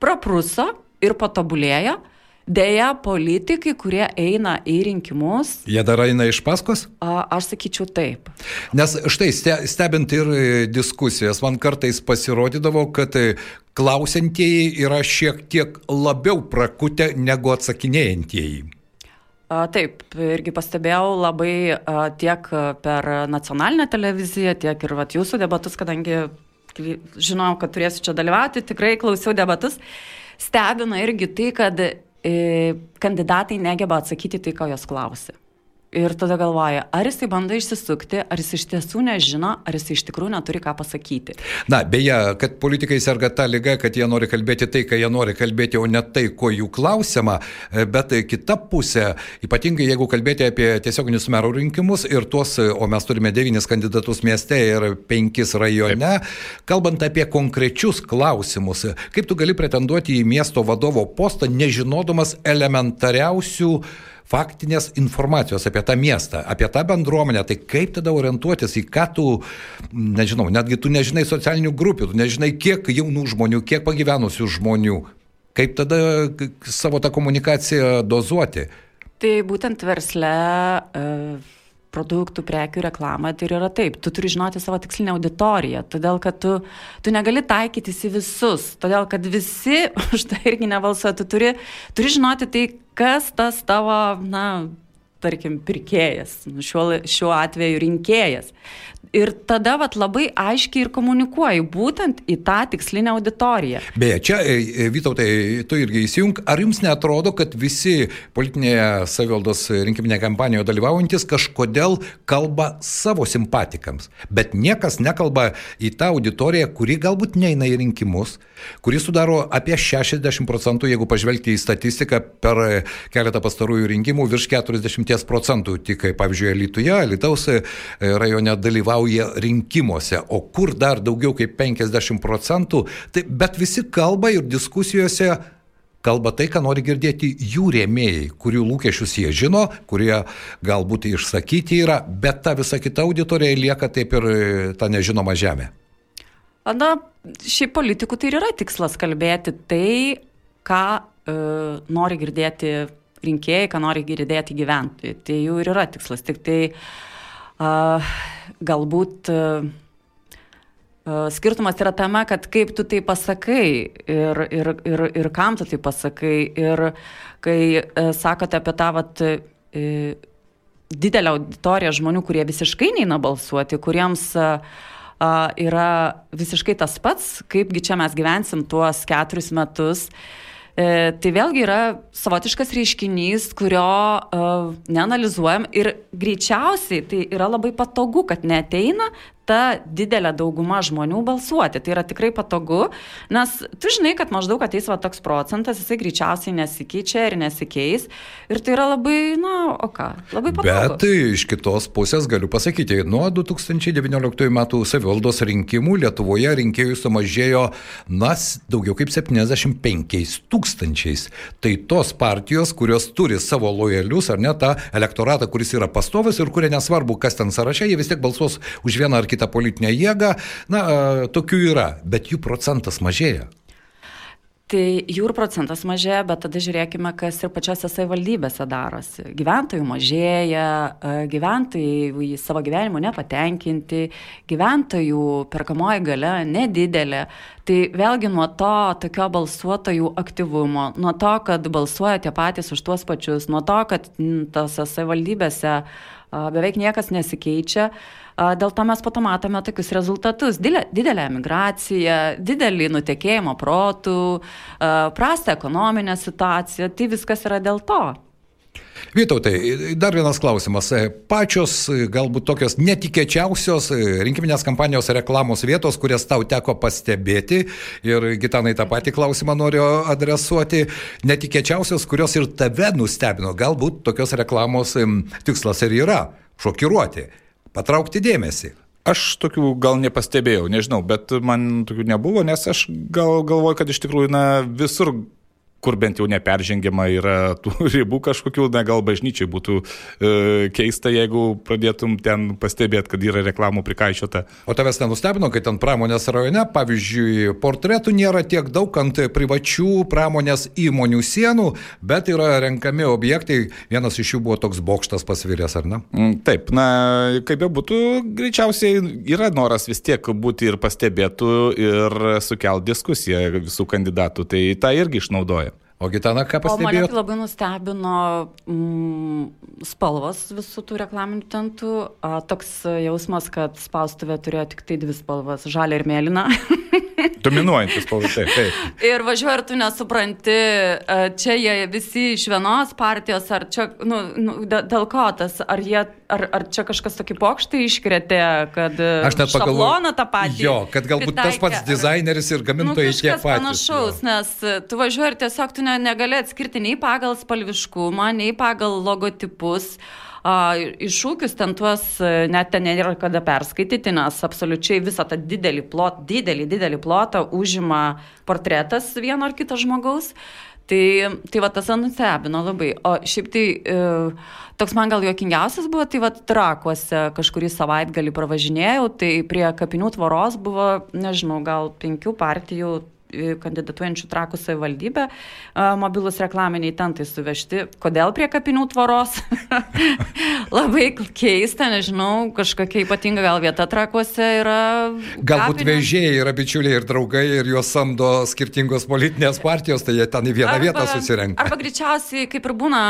prapruso 0.00 0.70
ir 1.04 1.16
patobulėjo, 1.20 1.98
Deja, 2.44 2.90
politikai, 3.00 3.72
kurie 3.72 4.02
eina 4.20 4.58
į 4.68 4.76
rinkimus. 4.90 5.62
Jie 5.64 5.80
dar 5.86 6.02
eina 6.04 6.26
iš 6.28 6.42
paskos? 6.44 6.84
A, 7.00 7.22
aš 7.32 7.54
sakyčiau 7.54 7.88
taip. 7.88 8.28
Nes 8.76 8.98
štai 9.08 9.30
stebint 9.64 10.12
ir 10.12 10.28
e, 10.28 10.44
diskusijas, 10.68 11.40
man 11.40 11.56
kartais 11.62 12.02
pasirodydavo, 12.04 12.84
kad 12.92 13.16
e, 13.16 13.38
klausantieji 13.72 14.74
yra 14.84 15.00
šiek 15.00 15.46
tiek 15.48 15.80
labiau 15.88 16.44
prakutę 16.52 17.14
negu 17.16 17.54
atsakinėjantieji. 17.56 18.60
A, 19.48 19.64
taip, 19.72 20.04
irgi 20.12 20.52
pastebėjau 20.52 21.16
labai 21.24 21.56
a, 21.72 22.08
tiek 22.12 22.52
per 22.84 23.12
nacionalinę 23.32 23.88
televiziją, 23.88 24.58
tiek 24.68 24.84
ir 24.84 24.98
vat, 25.00 25.16
jūsų 25.16 25.40
debatus, 25.40 25.80
kadangi 25.80 26.26
žinau, 26.76 27.54
kad 27.56 27.72
turėsiu 27.72 28.04
čia 28.04 28.12
dalyvauti, 28.18 28.68
tikrai 28.68 28.98
klausiau 29.00 29.32
debatus. 29.32 29.80
Stebina 30.36 30.98
irgi 31.00 31.30
tai, 31.30 31.52
kad 31.56 31.80
kandidatai 33.00 33.58
negeba 33.60 34.00
atsakyti 34.00 34.40
tai, 34.40 34.52
ko 34.56 34.68
jos 34.70 34.86
klausia. 34.88 35.36
Ir 35.94 36.10
tada 36.18 36.34
galvoja, 36.34 36.88
ar 36.90 37.06
jisai 37.06 37.28
bando 37.30 37.54
išsisukti, 37.54 38.24
ar 38.26 38.40
jis 38.40 38.56
iš 38.56 38.64
tiesų 38.72 39.04
nežino, 39.06 39.50
ar 39.62 39.76
jis 39.76 39.92
iš 39.94 40.00
tikrųjų 40.08 40.32
neturi 40.32 40.58
ką 40.62 40.72
pasakyti. 40.74 41.36
Na, 41.70 41.84
beje, 41.86 42.16
kad 42.40 42.56
politikai 42.62 42.96
serga 43.02 43.28
tą 43.30 43.44
lygą, 43.46 43.76
kad 43.78 43.94
jie 43.94 44.08
nori 44.10 44.26
kalbėti 44.30 44.66
tai, 44.66 44.82
ką 44.90 44.98
jie 44.98 45.10
nori 45.12 45.36
kalbėti, 45.38 45.78
o 45.78 45.86
ne 45.86 46.00
tai, 46.02 46.24
ko 46.34 46.50
jų 46.50 46.66
klausiama. 46.74 47.36
Bet 47.94 48.10
kita 48.26 48.56
pusė, 48.72 49.12
ypatingai 49.46 49.86
jeigu 49.86 50.08
kalbėti 50.10 50.48
apie 50.48 50.66
tiesioginius 50.82 51.28
merų 51.30 51.52
rinkimus 51.60 52.08
ir 52.10 52.26
tuos, 52.32 52.56
o 52.58 52.88
mes 52.90 53.06
turime 53.06 53.30
devynis 53.36 53.70
kandidatus 53.70 54.24
mieste 54.26 54.58
ir 54.58 54.88
penkis 55.06 55.54
rajone, 55.60 56.16
kalbant 56.66 57.06
apie 57.06 57.28
konkrečius 57.30 58.02
klausimus, 58.02 58.82
kaip 59.14 59.30
tu 59.30 59.38
gali 59.38 59.54
pretenduoti 59.54 60.18
į 60.18 60.26
miesto 60.26 60.66
vadovo 60.66 61.06
postą, 61.06 61.46
nežinodamas 61.46 62.34
elementariausių 62.42 63.70
faktinės 64.30 64.92
informacijos 65.00 65.66
apie 65.68 65.82
tą 65.84 65.96
miestą, 66.00 66.40
apie 66.48 66.68
tą 66.72 66.84
bendruomenę, 66.88 67.44
tai 67.44 67.58
kaip 67.60 67.94
tada 67.98 68.12
orientuotis 68.14 68.76
į 68.80 68.86
ką 68.92 69.08
tu, 69.16 69.26
nežinau, 69.92 70.48
netgi 70.52 70.78
tu 70.80 70.92
nežinai 70.92 71.26
socialinių 71.28 71.74
grupių, 71.76 72.10
tu 72.12 72.18
nežinai 72.18 72.54
kiek 72.56 72.88
jaunų 72.88 73.26
žmonių, 73.34 73.60
kiek 73.68 73.84
pagyvenusių 73.86 74.48
žmonių. 74.58 75.02
Kaip 75.54 75.76
tada 75.78 75.98
savo 76.66 76.98
tą 76.98 77.12
komunikaciją 77.14 78.00
dozuoti? 78.02 78.66
Tai 79.22 79.34
būtent 79.46 79.84
versle 79.86 80.32
e, 80.34 81.04
produktų, 81.94 82.42
prekių 82.46 82.82
reklamą, 82.88 83.32
tai 83.38 83.48
yra 83.48 83.70
taip, 83.72 84.00
tu 84.02 84.10
turi 84.14 84.30
žinoti 84.32 84.62
savo 84.62 84.80
tikslinę 84.82 85.14
auditoriją, 85.14 85.84
todėl 85.94 86.18
kad 86.22 86.40
tu, 86.42 86.56
tu 87.04 87.14
negali 87.14 87.44
taikytis 87.46 88.02
į 88.08 88.14
visus, 88.16 88.72
todėl 88.82 89.06
kad 89.10 89.26
visi 89.30 89.84
už 90.16 90.26
tai 90.32 90.42
irgi 90.50 90.70
nebalsuoja, 90.70 91.14
tu 91.20 91.28
turi, 91.36 91.54
turi 91.94 92.14
žinoti 92.16 92.50
tai, 92.50 92.64
kas 92.98 93.30
tas 93.36 93.60
tavo, 93.66 93.98
na, 94.22 94.68
tarkim, 95.24 95.58
pirkėjas, 95.64 96.42
šiuo, 96.64 96.86
šiuo 97.08 97.32
atveju 97.34 97.80
rinkėjas. 97.82 98.52
Ir 99.14 99.30
tada 99.46 99.76
vat, 99.78 99.94
labai 99.94 100.24
aiškiai 100.34 100.88
ir 100.88 100.90
komunikuoji 100.90 101.62
būtent 101.70 102.24
į 102.26 102.34
tą 102.46 102.56
tikslinę 102.72 103.12
auditoriją. 103.12 103.82
Beje, 104.00 104.16
čia, 104.26 104.38
e, 104.42 104.56
e, 104.58 104.88
Vytautai, 104.90 105.26
tu 105.70 105.78
irgi 105.78 106.02
įsijung, 106.02 106.40
ar 106.50 106.58
jums 106.58 106.80
netrodo, 106.82 107.30
kad 107.38 107.54
visi 107.54 108.08
politinėje 108.34 109.06
savivaldos 109.12 109.68
rinkiminėje 109.70 110.18
kampanijoje 110.24 110.66
dalyvaujantis 110.66 111.26
kažkodėl 111.30 112.00
kalba 112.26 112.72
savo 112.82 113.22
simpatikams, 113.22 114.10
bet 114.34 114.56
niekas 114.58 114.98
nekalba 114.98 115.52
į 115.78 115.92
tą 115.94 116.10
auditoriją, 116.16 116.72
kuri 116.74 116.98
galbūt 116.98 117.38
neina 117.38 117.70
į 117.70 117.78
rinkimus, 117.84 118.40
kuri 118.82 118.98
sudaro 118.98 119.44
apie 119.46 119.78
60 119.78 120.42
procentų, 120.50 120.90
jeigu 120.90 121.06
pažvelgti 121.06 121.54
į 121.54 121.62
statistiką 121.62 122.22
per 122.42 122.64
keletą 123.14 123.44
pastarųjų 123.44 123.92
rinkimų, 123.94 124.26
virš 124.34 124.50
40 124.56 125.26
procentų, 125.30 125.78
tik, 125.86 126.08
pavyzdžiui, 126.18 126.52
Lietuvoje, 126.64 127.00
Lietuvos 127.14 127.48
rajone 128.00 128.58
dalyvauja 128.58 129.03
dalyvauja 129.04 129.40
rinkimuose, 129.40 130.20
o 130.28 130.40
kur 130.52 130.74
dar 130.74 131.00
daugiau 131.00 131.34
kaip 131.34 131.56
50 131.58 132.20
procentų, 132.20 132.86
tai, 133.12 133.24
bet 133.24 133.58
visi 133.58 133.84
kalba 133.90 134.30
ir 134.30 134.42
diskusijose 134.42 135.36
kalba 136.02 136.32
tai, 136.32 136.48
ką 136.48 136.62
nori 136.62 136.82
girdėti 136.82 137.34
jų 137.38 137.70
rėmėjai, 137.72 138.30
kurių 138.36 138.64
lūkesčius 138.64 139.18
jie 139.18 139.32
žino, 139.32 139.68
kurie 139.86 140.24
galbūt 140.62 141.06
išsakyti 141.08 141.80
yra, 141.80 142.02
bet 142.04 142.42
ta 142.42 142.54
visa 142.54 142.78
kita 142.78 143.02
auditorija 143.02 143.56
lieka 143.56 143.88
taip 143.88 144.12
ir 144.12 144.28
e, 144.28 144.74
ta 144.76 144.88
nežinoma 144.88 145.34
žemė. 145.34 145.70
Na, 146.64 146.96
šiaip 147.40 147.72
politikų 147.72 148.18
tai 148.18 148.28
ir 148.28 148.36
yra 148.40 148.52
tikslas 148.56 148.98
kalbėti 149.00 149.54
tai, 149.68 150.20
ką 150.64 150.84
e, 151.00 151.38
nori 151.88 152.20
girdėti 152.20 152.76
rinkėjai, 153.24 153.72
ką 153.72 153.80
nori 153.80 154.04
girdėti 154.04 154.56
gyventojai. 154.56 155.16
Tai 155.24 155.40
jų 155.40 155.58
ir 155.62 155.72
yra 155.72 155.88
tikslas. 155.88 156.20
Tik 156.24 156.44
tai 156.44 156.58
galbūt 157.58 159.30
skirtumas 161.30 161.76
yra 161.80 161.92
tame, 161.92 162.24
kad 162.28 162.46
kaip 162.48 162.72
tu 162.76 162.84
tai 162.88 163.02
pasakai 163.04 163.66
ir, 164.08 164.40
ir, 164.48 164.70
ir, 164.88 165.02
ir 165.12 165.28
kam 165.34 165.56
tu 165.56 165.66
tai 165.68 165.78
pasakai. 165.78 166.38
Ir 166.56 166.92
kai 167.44 167.58
e, 167.76 168.06
sakote 168.16 168.56
apie 168.56 168.72
tą 168.72 168.88
vat, 168.96 169.20
e, 169.20 170.14
didelę 170.88 171.34
auditoriją 171.34 171.92
žmonių, 172.00 172.24
kurie 172.24 172.44
visiškai 172.48 172.94
neina 172.96 173.18
balsuoti, 173.20 173.76
kuriems 173.82 174.30
yra 175.60 175.90
visiškai 176.36 176.74
tas 176.80 176.96
pats, 177.00 177.28
kaipgi 177.48 177.84
čia 177.86 177.96
mes 177.96 178.16
gyvensim 178.16 178.64
tuos 178.68 179.04
keturis 179.08 179.52
metus. 179.56 180.08
E, 180.08 180.43
tai 180.74 181.30
vėlgi 181.30 181.60
yra 181.62 181.78
savotiškas 182.18 182.72
reiškinys, 182.74 183.52
kurio 183.54 183.84
uh, 183.84 184.72
neanalizuojam 184.90 185.68
ir 185.70 185.92
greičiausiai 186.10 187.04
tai 187.06 187.20
yra 187.28 187.46
labai 187.52 187.70
patogu, 187.76 188.24
kad 188.26 188.42
neteina 188.42 189.06
ta 189.48 189.78
didelė 189.84 190.32
dauguma 190.36 190.80
žmonių 190.84 191.20
balsuoti. 191.26 191.80
Tai 191.84 191.94
yra 191.94 192.04
tikrai 192.06 192.30
patogu, 192.34 192.88
nes 193.32 193.52
tu 193.80 193.92
žinai, 193.92 194.14
kad 194.18 194.32
maždaug 194.34 194.62
ateis 194.64 194.88
va 194.90 194.96
toks 195.00 195.22
procentas, 195.24 195.80
jisai 195.80 195.98
greičiausiai 196.00 196.56
nesikeičia 196.56 197.28
ir 197.28 197.38
nesikeis. 197.40 198.08
Ir 198.52 198.60
tai 198.64 198.74
yra 198.76 198.88
labai, 198.94 199.36
na, 199.40 199.54
o 199.76 199.88
ką, 199.92 200.10
labai 200.34 200.54
patogu. 200.56 200.68
Bet 200.68 200.96
tai 201.04 201.12
iš 201.34 201.46
kitos 201.50 201.88
pusės 201.92 202.28
galiu 202.30 202.48
pasakyti, 202.52 203.02
nuo 203.08 203.26
2019 203.34 204.50
metų 204.58 204.82
savivaldos 204.88 205.42
rinkimų 205.44 205.98
Lietuvoje 206.04 206.54
rinkėjų 206.60 206.98
sumažėjo, 207.00 207.66
nas, 208.08 208.58
daugiau 208.72 208.96
kaip 208.98 209.12
75 209.12 210.38
tūkstančiais. 210.52 211.28
Tai 211.64 211.74
tos 211.90 212.14
partijos, 212.16 212.74
kurios 212.76 213.10
turi 213.16 213.38
savo 213.42 213.70
lojalius, 213.72 214.30
ar 214.32 214.40
ne 214.40 214.52
tą 214.58 214.74
elektoratą, 214.96 215.48
kuris 215.52 215.74
yra 215.76 215.88
pastovas 215.92 216.40
ir 216.40 216.52
kurie 216.54 216.72
nesvarbu, 216.72 217.18
kas 217.20 217.36
ten 217.38 217.52
sąraše, 217.54 217.88
jie 217.90 217.98
vis 218.00 218.10
tiek 218.10 218.22
balsuos 218.22 218.60
už 218.86 219.00
vieną 219.00 219.20
ar 219.20 219.28
kitą 219.30 219.33
kitą 219.34 219.50
politinę 219.52 219.92
jėgą, 219.92 220.32
na, 220.72 220.86
tokių 221.34 221.60
yra, 221.74 221.90
bet 222.06 222.32
jų 222.32 222.40
procentas 222.44 223.02
mažėja. 223.04 223.50
Tai 224.64 224.80
jų 224.80 225.26
ir 225.28 225.32
procentas 225.36 225.82
mažėja, 225.84 226.22
bet 226.24 226.40
tada 226.46 226.60
žiūrėkime, 226.64 227.10
kas 227.20 227.36
ir 227.44 227.50
pačiose 227.52 227.84
savivaldybėse 227.92 228.64
darosi. 228.64 229.26
Gyventojų 229.36 229.84
mažėja, 229.84 230.62
gyventojai 231.28 232.30
savo 232.40 232.62
gyvenimu 232.64 233.02
nepatenkinti, 233.04 234.06
gyventojų 234.48 235.26
perkamoji 235.52 236.06
gale 236.08 236.32
nedidelė. 236.48 237.26
Tai 237.68 237.78
vėlgi 237.92 238.32
nuo 238.32 238.48
to 238.56 238.72
tokio 239.04 239.28
balsuotojų 239.36 240.14
aktyvumo, 240.24 240.88
nuo 240.96 241.12
to, 241.12 241.36
kad 241.44 241.68
balsuoja 241.68 242.24
tie 242.24 242.32
patys 242.32 242.72
už 242.72 242.86
tuos 242.88 243.04
pačius, 243.04 243.50
nuo 243.52 243.60
to, 243.68 243.78
kad 243.92 244.08
tose 244.56 244.88
savivaldybėse 244.96 245.76
beveik 246.32 246.80
niekas 246.80 247.12
nesikeičia. 247.12 247.92
Dėl 248.34 248.74
to 248.74 248.84
mes 248.86 249.02
po 249.02 249.12
to 249.14 249.22
matome 249.22 249.62
tokius 249.62 249.92
rezultatus. 249.94 250.58
Didelė, 250.58 251.28
emigracija, 251.28 252.18
didelį 252.42 252.90
nutekėjimo 252.96 253.54
protų, 253.60 254.20
prastą 255.14 255.54
ekonominę 255.54 256.18
situaciją. 256.18 256.90
Tai 256.90 257.10
viskas 257.14 257.46
yra 257.46 257.62
dėl 257.62 257.82
to. 257.86 258.02
Vytautai, 259.14 259.94
dar 259.94 260.16
vienas 260.16 260.40
klausimas. 260.42 260.88
Pačios 261.30 261.74
galbūt 262.10 262.46
tokios 262.48 262.74
netikėčiausios 262.80 263.92
rinkiminės 264.26 264.64
kampanijos 264.66 265.12
reklamos 265.14 265.62
vietos, 265.62 265.98
kurias 266.02 266.26
tau 266.26 266.42
teko 266.42 266.74
pastebėti 266.82 267.60
ir 268.02 268.26
Gitanai 268.42 268.74
tą 268.74 268.88
patį 268.90 269.14
klausimą 269.14 269.54
noriu 269.60 269.84
adresuoti, 270.10 270.88
netikėčiausios, 271.22 272.08
kurios 272.10 272.34
ir 272.34 272.50
tave 272.58 272.90
nustebino. 272.98 273.54
Galbūt 273.54 274.02
tokios 274.10 274.34
reklamos 274.34 274.98
tikslas 275.46 275.86
ir 275.86 275.94
yra- 276.02 276.20
šokiruoti 276.64 277.43
patraukti 277.74 278.22
dėmesį. 278.24 278.72
Aš 279.04 279.34
tokių 279.42 279.74
gal 279.84 279.98
nepastebėjau, 280.00 280.70
nežinau, 280.72 281.02
bet 281.04 281.34
man 281.44 281.84
tokių 281.88 282.06
nebuvo, 282.08 282.44
nes 282.46 282.62
aš 282.70 282.86
gal 282.88 283.42
galvoju, 283.44 283.76
kad 283.82 283.90
iš 283.92 284.00
tikrųjų 284.06 284.30
na, 284.32 284.44
visur 284.64 285.12
kur 285.84 285.98
bent 286.00 286.20
jau 286.20 286.26
neperžengiama 286.30 287.08
yra 287.12 287.36
tų 287.60 287.74
ribų 287.94 288.20
kažkokių, 288.24 288.70
na 288.74 288.84
gal 288.86 289.04
bažnyčiai 289.04 289.48
būtų 289.50 289.80
e, 289.80 290.32
keista, 290.74 291.12
jeigu 291.12 291.54
pradėtum 291.66 292.16
ten 292.24 292.54
pastebėti, 292.60 293.12
kad 293.12 293.26
yra 293.26 293.44
reklamų 293.44 293.84
prikaičiota. 293.86 294.44
O 294.70 294.76
tavęs 294.76 295.02
nenustebino, 295.02 295.50
kad 295.52 295.66
ten 295.68 295.80
pramonės 295.82 296.30
rajone, 296.32 296.64
pavyzdžiui, 296.74 297.54
portretų 297.62 298.14
nėra 298.16 298.44
tiek 298.48 298.70
daug 298.72 298.96
ant 299.00 299.20
privačių 299.34 300.06
pramonės 300.10 300.70
įmonių 300.80 301.20
sienų, 301.24 301.68
bet 302.04 302.30
yra 302.32 302.56
renkami 302.64 303.06
objektai, 303.08 303.60
vienas 303.92 304.18
iš 304.20 304.36
jų 304.36 304.42
buvo 304.48 304.58
toks 304.64 304.80
bokštas 304.84 305.26
pasviręs, 305.28 305.76
ar 305.80 305.88
ne? 305.90 306.00
Mm, 306.16 306.34
taip, 306.46 306.72
na, 306.74 306.86
kaip 307.46 307.64
jau 307.66 307.70
būtų, 307.80 308.00
greičiausiai 308.38 309.02
yra 309.34 309.50
noras 309.54 309.88
vis 309.90 310.02
tiek 310.04 310.24
būti 310.24 310.70
ir 310.70 310.80
pastebėtų 310.80 311.54
ir 311.76 312.18
sukelti 312.44 312.92
diskusiją 312.92 313.46
visų 313.58 313.88
kandidatų, 313.90 314.48
tai 314.48 314.66
tą 314.80 314.94
irgi 314.96 315.20
išnaudoja. 315.22 315.73
O 316.04 316.10
Gitana, 316.12 316.44
ką 316.44 316.60
pastebėjote? 316.60 317.00
Mane 317.00 317.08
tai 317.08 317.16
labai 317.16 317.36
nustebino 317.38 318.16
mm, 318.68 319.44
spalvos 319.88 320.42
visų 320.52 320.84
tų 320.84 321.00
reklaminių 321.00 321.48
tentų. 321.54 321.92
A, 322.20 322.42
toks 322.44 322.82
jausmas, 323.06 323.48
kad 323.54 323.80
spaustuvė 323.80 324.36
turėjo 324.44 324.66
tik 324.74 324.84
tai 324.84 325.00
dvi 325.00 325.16
spalvas- 325.16 325.64
žalia 325.74 326.02
ir 326.02 326.08
mėlyna. 326.10 326.48
Dominuojantis 327.44 328.04
spalva, 328.06 328.28
taip, 328.32 328.50
taip. 328.54 329.00
Ir 329.04 329.24
važiuoji, 329.24 329.52
ar 329.52 329.62
tu 329.68 329.76
nesupranti, 329.78 330.56
čia 331.40 331.56
jie 331.56 331.74
visi 331.92 332.24
iš 332.34 332.46
vienos 332.52 332.94
partijos, 332.96 333.48
ar 333.54 333.66
čia, 333.72 333.88
nu, 334.04 334.20
nu 334.40 334.54
dėl 334.68 335.06
ko 335.10 335.26
tas, 335.36 335.58
ar, 335.60 335.82
jie, 335.84 336.02
ar, 336.32 336.44
ar 336.56 336.66
čia 336.72 336.86
kažkas 336.88 337.18
tokį 337.20 337.36
pokštą 337.40 337.82
iškretė, 337.84 338.40
kad 338.74 339.00
Aš 339.28 339.38
net 339.40 339.52
pagalvoju, 339.52 340.14
tą 340.16 340.26
patį. 340.32 340.60
Jo, 340.64 340.76
kad 340.92 341.08
galbūt 341.10 341.34
pritaikė, 341.34 341.52
tas 341.52 341.60
pats 341.62 341.84
dizaineris 341.88 342.50
ir 342.54 342.64
gamintojai 342.66 343.12
nu, 343.12 343.18
tie 343.20 343.32
patys. 343.34 343.46
panašaus, 343.48 344.20
jo. 344.22 344.28
nes 344.30 344.88
tu 344.88 345.00
važiuoji 345.00 345.32
ir 345.32 345.38
tiesiog 345.44 345.76
tu 345.76 345.84
ne, 345.86 345.93
negali 346.02 346.38
atskirti 346.38 346.82
nei 346.82 346.98
pagal 347.00 347.36
spalviškumą, 347.38 348.30
nei 348.36 348.52
pagal 348.56 349.00
logotipus. 349.04 349.94
Iššūkius 350.44 351.54
ten 351.56 351.72
tuos 351.72 352.02
net 352.20 352.68
ten 352.74 352.84
nėra 352.84 353.14
kada 353.16 353.40
perskaityti, 353.44 354.12
nes 354.12 354.42
absoliučiai 354.44 355.00
visą 355.00 355.24
tą 355.24 355.38
didelį 355.40 355.86
plotą, 355.88 356.20
didelį, 356.28 356.66
didelį 356.68 357.00
plotą 357.00 357.46
užima 357.56 358.20
portretas 358.44 359.14
vieno 359.16 359.48
ar 359.48 359.56
kito 359.56 359.78
žmogaus. 359.80 360.34
Tai, 360.84 361.40
tai 361.48 361.60
va 361.64 361.70
tas 361.72 361.88
nustebino 361.96 362.60
labai. 362.60 362.90
O 363.08 363.14
šiaip 363.24 363.46
tai 363.54 363.62
e, 363.80 363.94
toks 364.76 364.92
man 364.92 365.08
gal 365.08 365.24
juokingiausias 365.24 365.88
buvo, 365.88 366.04
tai 366.04 366.20
va 366.20 366.28
trakuose 366.28 367.30
kažkurį 367.38 367.70
savaitgalį 367.72 368.34
pravažinėjau, 368.36 369.06
tai 369.22 369.30
prie 369.48 369.64
kapinių 369.78 370.12
tvoros 370.18 370.58
buvo, 370.60 370.88
nežinau, 371.16 371.62
gal 371.64 371.88
penkių 372.02 372.34
partijų 372.36 372.92
kandidatuojančių 373.62 374.28
trakų 374.30 374.60
savivaldybę, 374.60 375.26
mobilus 376.00 376.40
reklaminiai 376.42 376.94
tentai 376.96 377.26
suvežti. 377.28 377.86
Kodėl 378.02 378.34
prie 378.36 378.48
kapinių 378.52 378.86
tvoros? 378.92 379.36
Labai 380.74 381.10
keista, 381.36 381.88
nežinau, 381.92 382.50
kažkokia 382.56 383.04
ypatinga 383.04 383.44
gal 383.44 383.60
vieta 383.62 383.86
trakuose 383.90 384.48
yra. 384.60 384.80
Galbūt 385.36 385.80
kapinių. 385.80 385.90
vežėjai 385.90 386.34
yra 386.42 386.54
bičiuliai 386.56 386.98
ir 387.00 387.08
draugai 387.08 387.44
ir 387.60 387.70
juos 387.74 387.90
samdo 387.94 388.30
skirtingos 388.50 389.06
politinės 389.10 389.60
partijos, 389.62 390.04
tai 390.06 390.16
jie 390.18 390.28
ten 390.30 390.50
į 390.50 390.54
vieną 390.60 390.76
arba, 390.76 390.84
vietą 390.88 391.06
susirenka. 391.12 391.62
Arba 391.64 391.78
greičiausiai, 391.80 392.48
kaip 392.50 392.68
ir 392.68 392.76
būna 392.78 393.02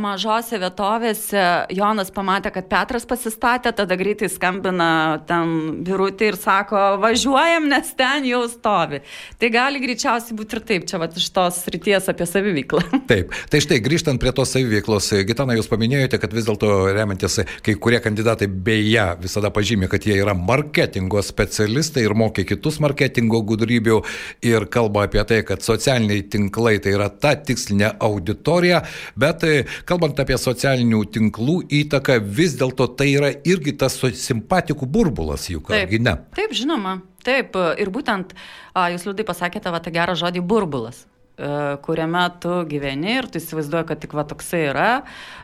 mažose 0.00 0.60
vietovėse, 0.62 1.44
Jonas 1.74 2.12
pamatė, 2.14 2.52
kad 2.54 2.68
Petras 2.70 3.06
pasistatė, 3.08 3.74
tada 3.76 3.98
greitai 3.98 4.30
skambina 4.32 4.90
ten 5.28 5.82
birutį 5.86 6.30
ir 6.32 6.40
sako, 6.40 6.82
važiuojam, 7.02 7.68
nes 7.70 7.92
ten 7.98 8.28
jau 8.28 8.44
stovi. 8.50 9.02
Tai 9.40 9.50
gali 9.54 9.80
greičiausiai 9.82 10.36
būti 10.36 10.58
ir 10.58 10.62
taip, 10.66 10.86
čia 10.90 10.98
va 11.00 11.08
iš 11.08 11.28
tos 11.34 11.60
ryties 11.72 12.08
apie 12.10 12.26
saviveiklą. 12.28 12.82
Taip, 13.10 13.34
tai 13.52 13.60
štai 13.62 13.78
grįžtant 13.84 14.20
prie 14.22 14.32
tos 14.34 14.52
saviveiklos, 14.54 15.10
Gitana, 15.28 15.56
jūs 15.58 15.68
paminėjote, 15.70 16.18
kad 16.22 16.34
vis 16.34 16.46
dėlto 16.48 16.70
remiantis, 16.94 17.40
kai 17.64 17.76
kurie 17.80 18.00
kandidatai 18.04 18.48
beje 18.48 19.06
visada 19.22 19.50
pažymė, 19.54 19.88
kad 19.92 20.06
jie 20.06 20.16
yra 20.20 20.34
marketingo 20.38 21.22
specialistai 21.24 22.06
ir 22.06 22.16
mokė 22.18 22.46
kitus 22.48 22.80
marketingo 22.84 23.42
gudrybių 23.46 24.00
ir 24.46 24.68
kalba 24.72 25.06
apie 25.08 25.22
tai, 25.28 25.42
kad 25.46 25.64
socialiniai 25.64 26.26
tinklai 26.32 26.76
tai 26.82 26.96
yra 26.96 27.10
ta 27.12 27.34
tikslinė 27.38 27.94
auditorija, 28.04 28.82
bet 29.20 29.46
kalbant 29.88 30.20
apie 30.22 30.38
socialinių 30.40 31.04
tinklų 31.14 31.60
įtaką, 31.84 32.20
vis 32.24 32.58
dėlto 32.60 32.90
tai 32.98 33.12
yra 33.14 33.32
irgi 33.46 33.76
tas 33.78 34.00
simpatikų 34.00 34.88
burbulas 34.90 35.48
juk, 35.52 35.72
argi 35.74 36.02
ne? 36.02 36.18
Taip, 36.36 36.56
žinoma. 36.56 36.98
Taip, 37.24 37.56
ir 37.80 37.90
būtent 37.92 38.36
jūs 38.74 39.08
liūdai 39.08 39.26
pasakėte 39.26 39.72
va 39.72 39.80
tą 39.82 39.92
gerą 39.94 40.16
žodį 40.18 40.42
burbulas 40.44 41.04
e, 41.38 41.48
kuriame 41.84 42.24
tu 42.42 42.60
gyveni 42.68 43.16
ir 43.18 43.28
tu 43.30 43.40
įsivaizduoji, 43.40 43.86
kad 43.88 44.02
tik 44.02 44.14
va 44.16 44.26
toksai 44.28 44.60
yra. 44.70 44.88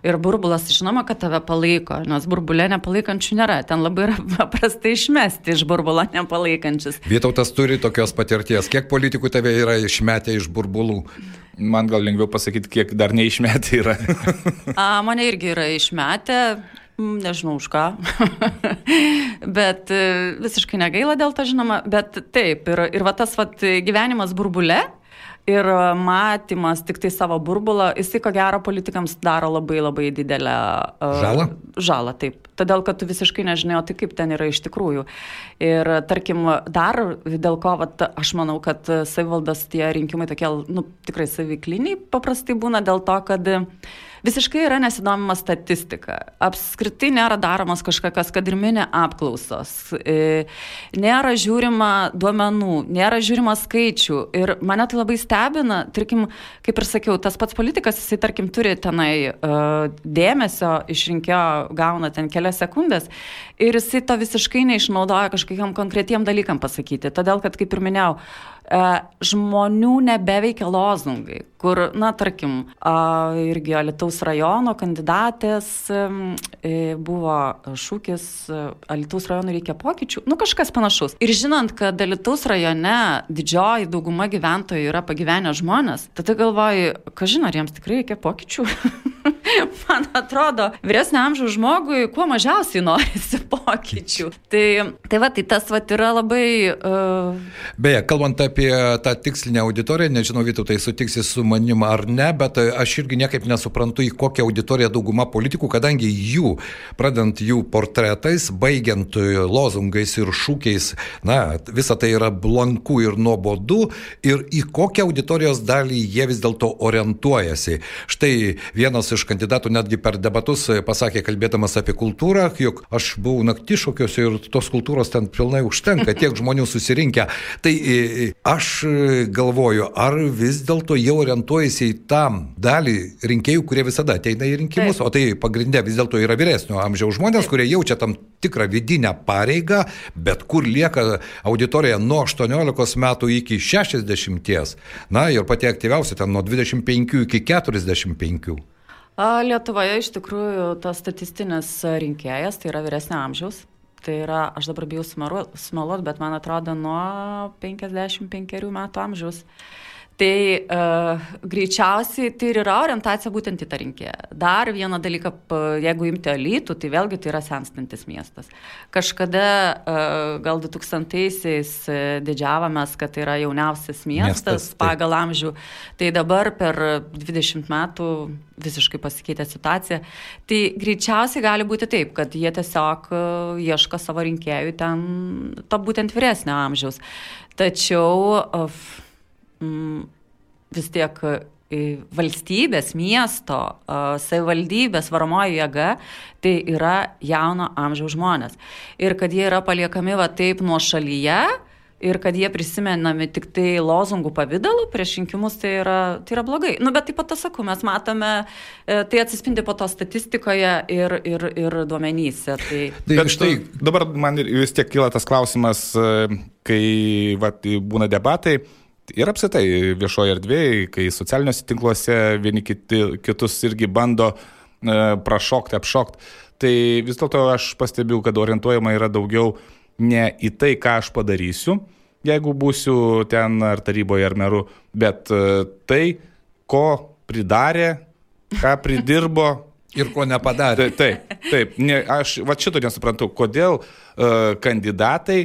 Ir 0.06 0.18
burbulas, 0.22 0.68
žinoma, 0.74 1.06
kad 1.08 1.22
tave 1.22 1.40
palaiko, 1.46 2.02
nes 2.10 2.26
burbulė 2.30 2.68
nepalaikančių 2.74 3.40
nėra. 3.40 3.60
Ten 3.68 3.84
labai 3.86 4.08
yra 4.08 4.18
paprastai 4.36 4.94
išmesti 4.98 5.56
iš 5.56 5.66
burbulo 5.68 6.04
nepalaikančius. 6.12 7.00
Vytautas 7.10 7.54
turi 7.56 7.80
tokios 7.82 8.14
patirties. 8.16 8.70
Kiek 8.72 8.90
politikų 8.92 9.32
tave 9.32 9.54
yra 9.62 9.78
išmetę 9.80 10.36
iš 10.36 10.50
burbulų? 10.52 11.02
Man 11.60 11.90
gal 11.90 12.04
lengviau 12.06 12.28
pasakyti, 12.30 12.70
kiek 12.72 12.92
dar 12.96 13.12
neišmetę 13.12 13.80
yra. 13.82 13.96
A, 14.76 15.02
mane 15.04 15.26
irgi 15.28 15.50
yra 15.52 15.66
išmetę. 15.74 16.38
Nežinau 17.00 17.56
už 17.56 17.70
ką, 17.72 17.84
bet 19.58 19.88
e, 19.88 20.00
visiškai 20.42 20.80
negaila 20.80 21.16
dėl 21.16 21.32
to, 21.32 21.46
žinoma, 21.48 21.80
bet 21.88 22.18
taip, 22.34 22.68
ir, 22.68 22.82
ir 22.92 23.04
va 23.06 23.14
tas 23.16 23.32
va 23.38 23.46
gyvenimas 23.56 24.34
burbule, 24.36 24.82
ir 25.48 25.66
matymas 25.96 26.82
tik 26.84 27.00
tai 27.00 27.10
savo 27.12 27.38
burbulą, 27.42 27.90
jisai 27.98 28.20
ko 28.22 28.32
gero 28.34 28.60
politikams 28.64 29.16
daro 29.24 29.48
labai 29.54 29.80
labai 29.80 30.10
didelę 30.14 30.56
uh, 31.00 31.14
žalą. 31.22 31.46
Žalą, 31.80 32.14
taip. 32.20 32.50
Todėl, 32.60 32.84
kad 32.84 33.00
tu 33.00 33.08
visiškai 33.08 33.46
nežinai, 33.48 33.78
o 33.78 33.82
tai 33.86 33.96
kaip 33.96 34.12
ten 34.18 34.36
yra 34.36 34.50
iš 34.50 34.60
tikrųjų. 34.66 35.06
Ir 35.64 35.90
tarkim, 36.10 36.44
dar 36.68 37.00
dėl 37.24 37.56
ko, 37.62 37.78
vat, 37.80 38.04
aš 38.20 38.34
manau, 38.38 38.58
kad 38.64 38.84
savivaldas 39.08 39.64
tie 39.72 39.86
rinkimai 39.96 40.28
tokie, 40.30 40.52
nu, 40.68 40.84
tikrai 41.08 41.26
savikliniai 41.30 41.96
paprastai 42.12 42.58
būna 42.60 42.84
dėl 42.84 43.00
to, 43.08 43.16
kad 43.32 43.52
uh, 43.56 43.66
visiškai 44.26 44.64
yra 44.66 44.78
nesidomima 44.82 45.36
statistika. 45.38 46.18
Apskritai 46.42 47.12
nėra 47.14 47.38
daromas 47.40 47.84
kažkokios, 47.86 48.32
kad 48.34 48.48
ir 48.48 48.56
minė 48.60 48.86
apklausos. 48.86 49.72
E, 50.00 50.46
nėra 50.96 51.34
žiūrima 51.38 51.90
duomenų, 52.14 52.84
nėra 52.90 53.20
žiūrima 53.24 53.56
skaičių. 53.58 54.20
Ir 54.36 54.54
mane 54.66 54.86
tai 54.90 55.00
labai 55.00 55.18
stebina, 55.20 55.82
tarkim, 55.94 56.28
kaip 56.66 56.82
ir 56.82 56.88
sakiau, 56.88 57.18
tas 57.22 57.38
pats 57.40 57.56
politikas, 57.56 58.00
jisai, 58.00 58.20
tarkim, 58.22 58.50
turi 58.52 58.76
tenai 58.80 59.12
uh, 59.32 59.90
dėmesio 60.04 60.72
iš 60.90 61.06
rinkėjo, 61.10 61.42
gauna 61.76 62.12
ten 62.14 62.30
kelias 62.32 62.60
sekundės 62.60 63.08
ir 63.60 63.76
jisai 63.76 64.02
to 64.06 64.16
visiškai 64.20 64.64
neišnaudoja 64.68 65.32
kažkokiam 65.34 65.74
konkretiem 65.76 66.24
dalykam 66.26 66.60
pasakyti. 66.62 67.12
Todėl, 67.14 67.42
kad, 67.44 67.58
kaip 67.60 67.76
ir 67.76 67.84
minėjau, 67.84 68.16
E, 68.59 68.59
žmonių 68.70 69.94
nebeveikia 70.06 70.68
lozungai, 70.70 71.42
kur, 71.60 71.80
na, 71.98 72.12
tarkim, 72.16 72.70
irgi 73.50 73.74
Alitaus 73.76 74.20
rajono 74.24 74.76
kandidatės 74.78 75.68
e, 75.90 76.94
buvo 76.96 77.36
šūkis 77.74 78.24
Alitaus 78.90 79.26
rajonui 79.30 79.56
reikia 79.58 79.74
pokyčių, 79.78 80.22
nu 80.30 80.38
kažkas 80.40 80.70
panašus. 80.74 81.18
Ir 81.20 81.34
žinant, 81.34 81.74
kad 81.76 82.00
Alitaus 82.00 82.46
rajone 82.50 83.26
didžioji 83.28 83.90
dauguma 83.90 84.30
gyventojų 84.30 84.92
yra 84.92 85.02
pagyvenę 85.06 85.52
žmonės, 85.58 86.08
tada 86.14 86.38
galvoju, 86.38 86.94
kažin 87.18 87.48
ar 87.48 87.58
jiems 87.58 87.74
tikrai 87.76 88.00
reikia 88.00 88.20
pokyčių. 88.20 88.68
Man 89.88 90.06
atrodo, 90.14 90.70
vyresnio 90.86 91.20
amžiaus 91.24 91.54
žmogui 91.56 92.06
kuo 92.14 92.26
mažiausiai 92.30 92.82
norisi 92.84 93.40
pokyčių. 93.50 94.30
Tai, 94.52 94.64
tai 95.10 95.20
va, 95.22 95.30
tai 95.34 95.44
tas 95.50 95.66
va 95.72 95.80
yra 95.82 96.12
labai... 96.20 96.46
Uh... 96.76 97.40
Beje, 97.80 98.04
kalbant 98.08 98.40
apie 98.44 98.59
apie 98.60 98.98
tą 99.02 99.14
tikslinę 99.14 99.60
auditoriją, 99.60 100.10
nežinau, 100.12 100.44
Vytų, 100.44 100.64
tai 100.68 100.76
sutiksi 100.80 101.22
su 101.24 101.44
manim 101.44 101.82
ar 101.86 102.04
ne, 102.08 102.28
bet 102.36 102.58
aš 102.58 102.98
irgi 103.02 103.16
niekaip 103.20 103.46
nesuprantu, 103.48 104.02
į 104.04 104.12
kokią 104.20 104.44
auditoriją 104.44 104.90
dauguma 104.92 105.24
politikų, 105.32 105.68
kadangi 105.72 106.08
jų, 106.08 106.58
pradant 106.98 107.40
jų 107.40 107.62
portretais, 107.72 108.50
baigiant 108.52 109.16
lozungais 109.48 110.12
ir 110.18 110.32
šūkiais, 110.32 110.90
na, 111.24 111.56
visa 111.72 111.96
tai 111.96 112.12
yra 112.16 112.28
blanku 112.30 112.98
ir 113.04 113.16
nuobodu 113.16 113.90
ir 114.26 114.44
į 114.52 114.66
kokią 114.68 115.06
auditorijos 115.08 115.62
dalį 115.64 116.02
jie 116.04 116.28
vis 116.28 116.42
dėlto 116.44 116.72
orientuojasi. 116.84 117.80
Štai 118.12 118.32
vienas 118.76 119.12
iš 119.12 119.24
kandidatų 119.28 119.72
netgi 119.72 120.00
per 120.00 120.20
debatus 120.20 120.66
pasakė, 120.84 121.24
kalbėdamas 121.24 121.78
apie 121.80 121.96
kultūrą, 121.96 122.50
jog 122.60 122.84
aš 122.92 123.14
buvau 123.16 123.46
naktišokiuose 123.48 124.26
ir 124.26 124.38
tos 124.52 124.68
kultūros 124.72 125.12
ten 125.14 125.30
pilnai 125.32 125.64
užtenka, 125.64 126.12
tiek 126.12 126.36
žmonių 126.36 126.68
susirinkę. 126.68 127.28
Tai 127.64 127.74
Aš 128.50 128.84
e, 128.84 128.90
galvoju, 129.30 129.84
ar 129.94 130.16
vis 130.34 130.62
dėlto 130.66 130.96
jau 130.98 131.18
orientuojasi 131.22 131.86
į 131.92 131.96
tam 132.10 132.38
dalį 132.58 132.94
rinkėjų, 133.30 133.62
kurie 133.68 133.84
visada 133.86 134.16
ateina 134.18 134.48
į 134.48 134.56
rinkimus, 134.64 134.98
Taip. 134.98 135.06
o 135.06 135.12
tai 135.14 135.22
pagrindė 135.38 135.84
vis 135.86 135.98
dėlto 136.00 136.18
yra 136.18 136.34
vyresnio 136.40 136.80
amžiaus 136.82 137.18
žmonės, 137.20 137.44
Taip. 137.44 137.52
kurie 137.52 137.68
jaučia 137.68 137.98
tam 138.00 138.16
tikrą 138.42 138.66
vidinę 138.72 139.12
pareigą, 139.28 139.84
bet 140.16 140.42
kur 140.50 140.66
lieka 140.66 141.20
auditorija 141.46 142.00
nuo 142.02 142.24
18 142.24 142.98
metų 143.04 143.30
iki 143.36 143.60
60, 143.62 144.74
na 145.14 145.28
ir 145.30 145.46
pati 145.46 145.70
aktyviausia 145.70 146.18
ten 146.18 146.34
nuo 146.34 146.42
25 146.42 147.22
iki 147.28 147.44
45. 147.46 148.56
Lietuvoje 149.46 149.98
iš 150.00 150.14
tikrųjų 150.16 150.70
tas 150.82 150.98
statistinis 151.04 151.70
rinkėjas, 151.84 152.58
tai 152.58 152.72
yra 152.72 152.82
vyresnio 152.82 153.20
amžiaus, 153.20 153.62
Tai 154.00 154.14
yra, 154.24 154.40
aš 154.56 154.70
dabar 154.70 154.86
bijau 154.88 155.04
smaluot, 155.04 156.04
bet 156.06 156.20
man 156.22 156.32
atrodo 156.32 156.72
nuo 156.78 157.52
55 157.60 158.70
metų 158.72 159.02
amžiaus. 159.02 159.42
Tai 160.20 160.64
uh, 160.68 161.28
greičiausiai 161.48 162.34
tai 162.36 162.50
ir 162.52 162.58
yra 162.60 162.74
orientacija 162.84 163.30
būtent 163.32 163.62
į 163.64 163.68
tą 163.70 163.78
rinkėją. 163.80 164.26
Dar 164.36 164.68
vieną 164.76 164.98
dalyką, 165.00 165.32
jeigu 165.80 166.10
imti 166.10 166.28
alytų, 166.34 166.76
tai 166.76 166.90
vėlgi 166.92 167.16
tai 167.16 167.30
yra 167.32 167.40
senstantis 167.44 168.04
miestas. 168.10 168.50
Kažkada, 168.92 169.46
uh, 169.80 170.34
gal 170.44 170.60
2000-aisiais 170.60 171.72
uh, 171.88 172.02
didžiavomės, 172.26 172.98
kad 173.00 173.16
tai 173.16 173.24
yra 173.24 173.38
jauniausias 173.46 174.04
miestas, 174.04 174.44
miestas 174.44 174.68
pagal 174.76 175.16
tai. 175.16 175.24
amžių. 175.24 175.56
Tai 175.96 176.12
dabar 176.20 176.52
per 176.60 176.82
20 177.16 177.72
metų 177.72 178.12
visiškai 178.60 179.00
pasikeitė 179.00 179.48
situacija. 179.48 180.02
Tai 180.44 180.62
greičiausiai 180.84 181.48
gali 181.48 181.64
būti 181.64 181.88
taip, 181.88 182.12
kad 182.18 182.36
jie 182.36 182.50
tiesiog 182.60 183.08
ieško 183.72 183.96
savo 183.96 184.28
rinkėjų 184.28 184.80
ten 184.84 185.06
to 185.64 185.80
būtent 185.80 186.12
vyresnio 186.12 186.60
amžiaus. 186.60 187.00
Tačiau 187.56 188.42
uh, 188.42 188.82
mm, 189.60 190.04
vis 190.76 190.92
tiek 190.94 191.24
valstybės, 191.70 192.94
miesto, 192.98 193.60
savivaldybės 194.26 195.10
varomoji 195.14 195.60
jėga, 195.60 195.90
tai 196.42 196.56
yra 196.66 197.14
jauno 197.22 197.70
amžiaus 197.78 198.16
žmonės. 198.16 198.56
Ir 198.98 199.14
kad 199.18 199.30
jie 199.30 199.46
yra 199.46 199.60
paliekami 199.62 200.18
va 200.18 200.26
taip 200.34 200.64
nuo 200.66 200.80
šalyje, 200.82 201.44
ir 202.00 202.16
kad 202.18 202.36
jie 202.36 202.48
prisimenami 202.50 203.28
tik 203.30 203.50
tai 203.54 203.76
lozungų 203.84 204.32
pavydalu 204.34 204.88
prieš 204.90 205.18
rinkimus, 205.18 205.58
tai 205.60 205.74
yra, 205.82 205.98
tai 206.24 206.38
yra 206.38 206.44
blogai. 206.48 206.72
Nu, 206.80 206.94
bet 206.96 207.10
taip 207.10 207.20
pat, 207.20 207.36
sakau, 207.38 207.62
mes 207.68 207.84
matome, 207.86 208.30
e, 208.88 209.02
tai 209.04 209.20
atsispindi 209.22 209.62
po 209.66 209.76
to 209.76 209.86
statistikoje 209.90 210.72
ir, 210.90 211.16
ir, 211.28 211.46
ir 211.60 211.78
duomenyse. 211.90 212.56
Tai... 212.56 212.82
Tai 213.04 213.20
bet 213.20 213.32
štai 213.36 213.52
dabar 213.78 214.08
man 214.10 214.40
vis 214.40 214.74
tiek 214.74 214.88
kyla 214.90 215.10
tas 215.12 215.28
klausimas, 215.28 215.90
e, 215.92 216.40
kai 216.66 216.84
va, 217.40 217.52
būna 217.60 218.08
debatai 218.10 218.62
ir 219.16 219.30
apsitai 219.30 219.64
viešoje 219.98 220.36
erdvėje, 220.36 220.88
kai 220.94 221.08
socialiniuose 221.14 221.66
tinkluose 221.68 222.16
vieni 222.42 222.62
kiti, 222.66 223.02
kitus 223.24 223.56
irgi 223.68 223.88
bando 223.90 224.32
e, 224.34 224.36
prašokti, 225.26 225.78
apšokti, 225.78 226.32
tai 226.60 226.74
vis 227.06 227.20
dėlto 227.20 227.46
aš 227.54 227.72
pastebiu, 227.80 228.20
kad 228.24 228.38
orientuojama 228.38 228.94
yra 228.96 229.10
daugiau 229.12 229.54
ne 230.00 230.28
į 230.40 230.52
tai, 230.60 230.74
ką 230.80 230.98
aš 231.02 231.10
padarysiu, 231.16 231.78
jeigu 232.26 232.54
būsiu 232.56 233.24
ten 233.30 233.60
ar 233.64 233.82
taryboje, 233.84 234.26
ar 234.28 234.36
meru, 234.38 234.66
bet 234.92 235.32
e, 235.32 235.64
tai, 235.88 236.04
ko 236.70 237.16
pridarė, 237.30 237.90
ką 238.60 238.76
pridirbo. 238.84 239.50
Ir 239.98 240.12
ko 240.14 240.22
nepadarė. 240.28 240.90
Taip, 240.94 240.98
taip, 240.98 241.48
taip. 241.50 241.78
Ne, 241.82 241.98
aš 242.06 242.38
va 242.46 242.54
šito 242.58 242.82
nesuprantu, 242.82 243.26
kodėl 243.34 243.80
uh, 243.80 244.52
kandidatai 244.62 245.40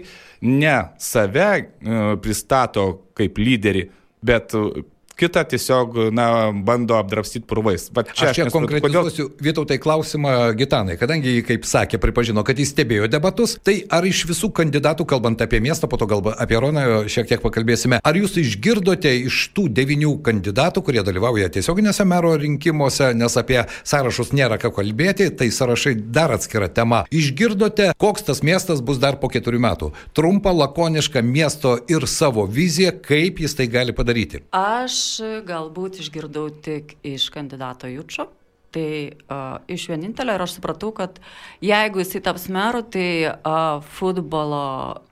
ne 0.45 0.75
save 1.01 1.47
uh, 1.55 2.11
pristato 2.21 2.85
kaip 3.17 3.39
lyderį, 3.41 3.87
bet 4.25 4.53
uh, 4.57 4.83
kitą 5.19 5.43
tiesiog, 5.49 5.97
na, 6.15 6.51
bando 6.51 6.97
apdrapstyti 6.99 7.45
purvais. 7.47 7.87
Va 7.95 8.03
čia 8.07 8.29
aš 8.31 8.39
čia 8.39 8.47
konkretizuosiu 8.53 9.29
kodėl... 9.29 9.43
Vytautai 9.45 9.77
klausimą 9.81 10.33
Gitanai, 10.57 10.97
kadangi 10.99 11.37
jį, 11.37 11.43
kaip 11.49 11.67
sakė, 11.69 11.99
pripažino, 12.01 12.43
kad 12.47 12.59
jis 12.59 12.73
stebėjo 12.73 13.07
debatus, 13.11 13.55
tai 13.65 13.77
ar 13.93 14.05
iš 14.07 14.25
visų 14.29 14.51
kandidatų, 14.55 15.07
kalbant 15.09 15.41
apie 15.43 15.61
miestą, 15.63 15.89
po 15.91 15.99
to 16.01 16.07
gal 16.09 16.23
apie 16.33 16.59
Roną 16.61 17.05
šiek 17.11 17.29
tiek 17.29 17.43
pakalbėsime, 17.43 18.01
ar 18.03 18.19
jūs 18.19 18.37
išgirdote 18.41 19.11
iš 19.25 19.39
tų 19.55 19.67
devinių 19.75 20.15
kandidatų, 20.25 20.83
kurie 20.85 21.03
dalyvauja 21.05 21.51
tiesioginėse 21.55 22.07
mero 22.09 22.33
rinkimuose, 22.41 23.13
nes 23.17 23.39
apie 23.39 23.61
sąrašus 23.83 24.33
nėra 24.35 24.59
ką 24.61 24.73
kalbėti, 24.75 25.29
tai 25.39 25.51
sąrašai 25.53 25.95
dar 26.15 26.35
atskira 26.35 26.69
tema. 26.71 27.03
Išgirdote, 27.13 27.91
koks 28.01 28.27
tas 28.29 28.43
miestas 28.45 28.83
bus 28.85 28.99
dar 29.01 29.19
po 29.21 29.31
keturių 29.31 29.61
metų? 29.67 29.91
Trumpa, 30.17 30.53
lakoniška 30.55 31.23
miesto 31.25 31.77
ir 31.91 32.07
savo 32.09 32.47
vizija, 32.49 32.91
kaip 32.95 33.39
jis 33.43 33.55
tai 33.57 33.69
gali 33.71 33.95
padaryti. 33.95 34.43
Aš 34.55 35.04
galbūt 35.47 36.01
išgirdau 36.03 36.49
tik 36.65 36.97
iš 37.05 37.29
kandidato 37.33 37.89
Jučio. 37.91 38.29
Tai 38.75 38.89
uh, 39.07 39.43
iš 39.71 39.87
vienintelio 39.87 40.35
ir 40.35 40.43
aš 40.43 40.57
supratau, 40.57 40.91
kad 40.95 41.21
jeigu 41.63 42.01
jisai 42.03 42.19
taps 42.25 42.49
meru, 42.51 42.83
tai 42.83 43.07
uh, 43.31 43.79
futbolo 43.95 44.65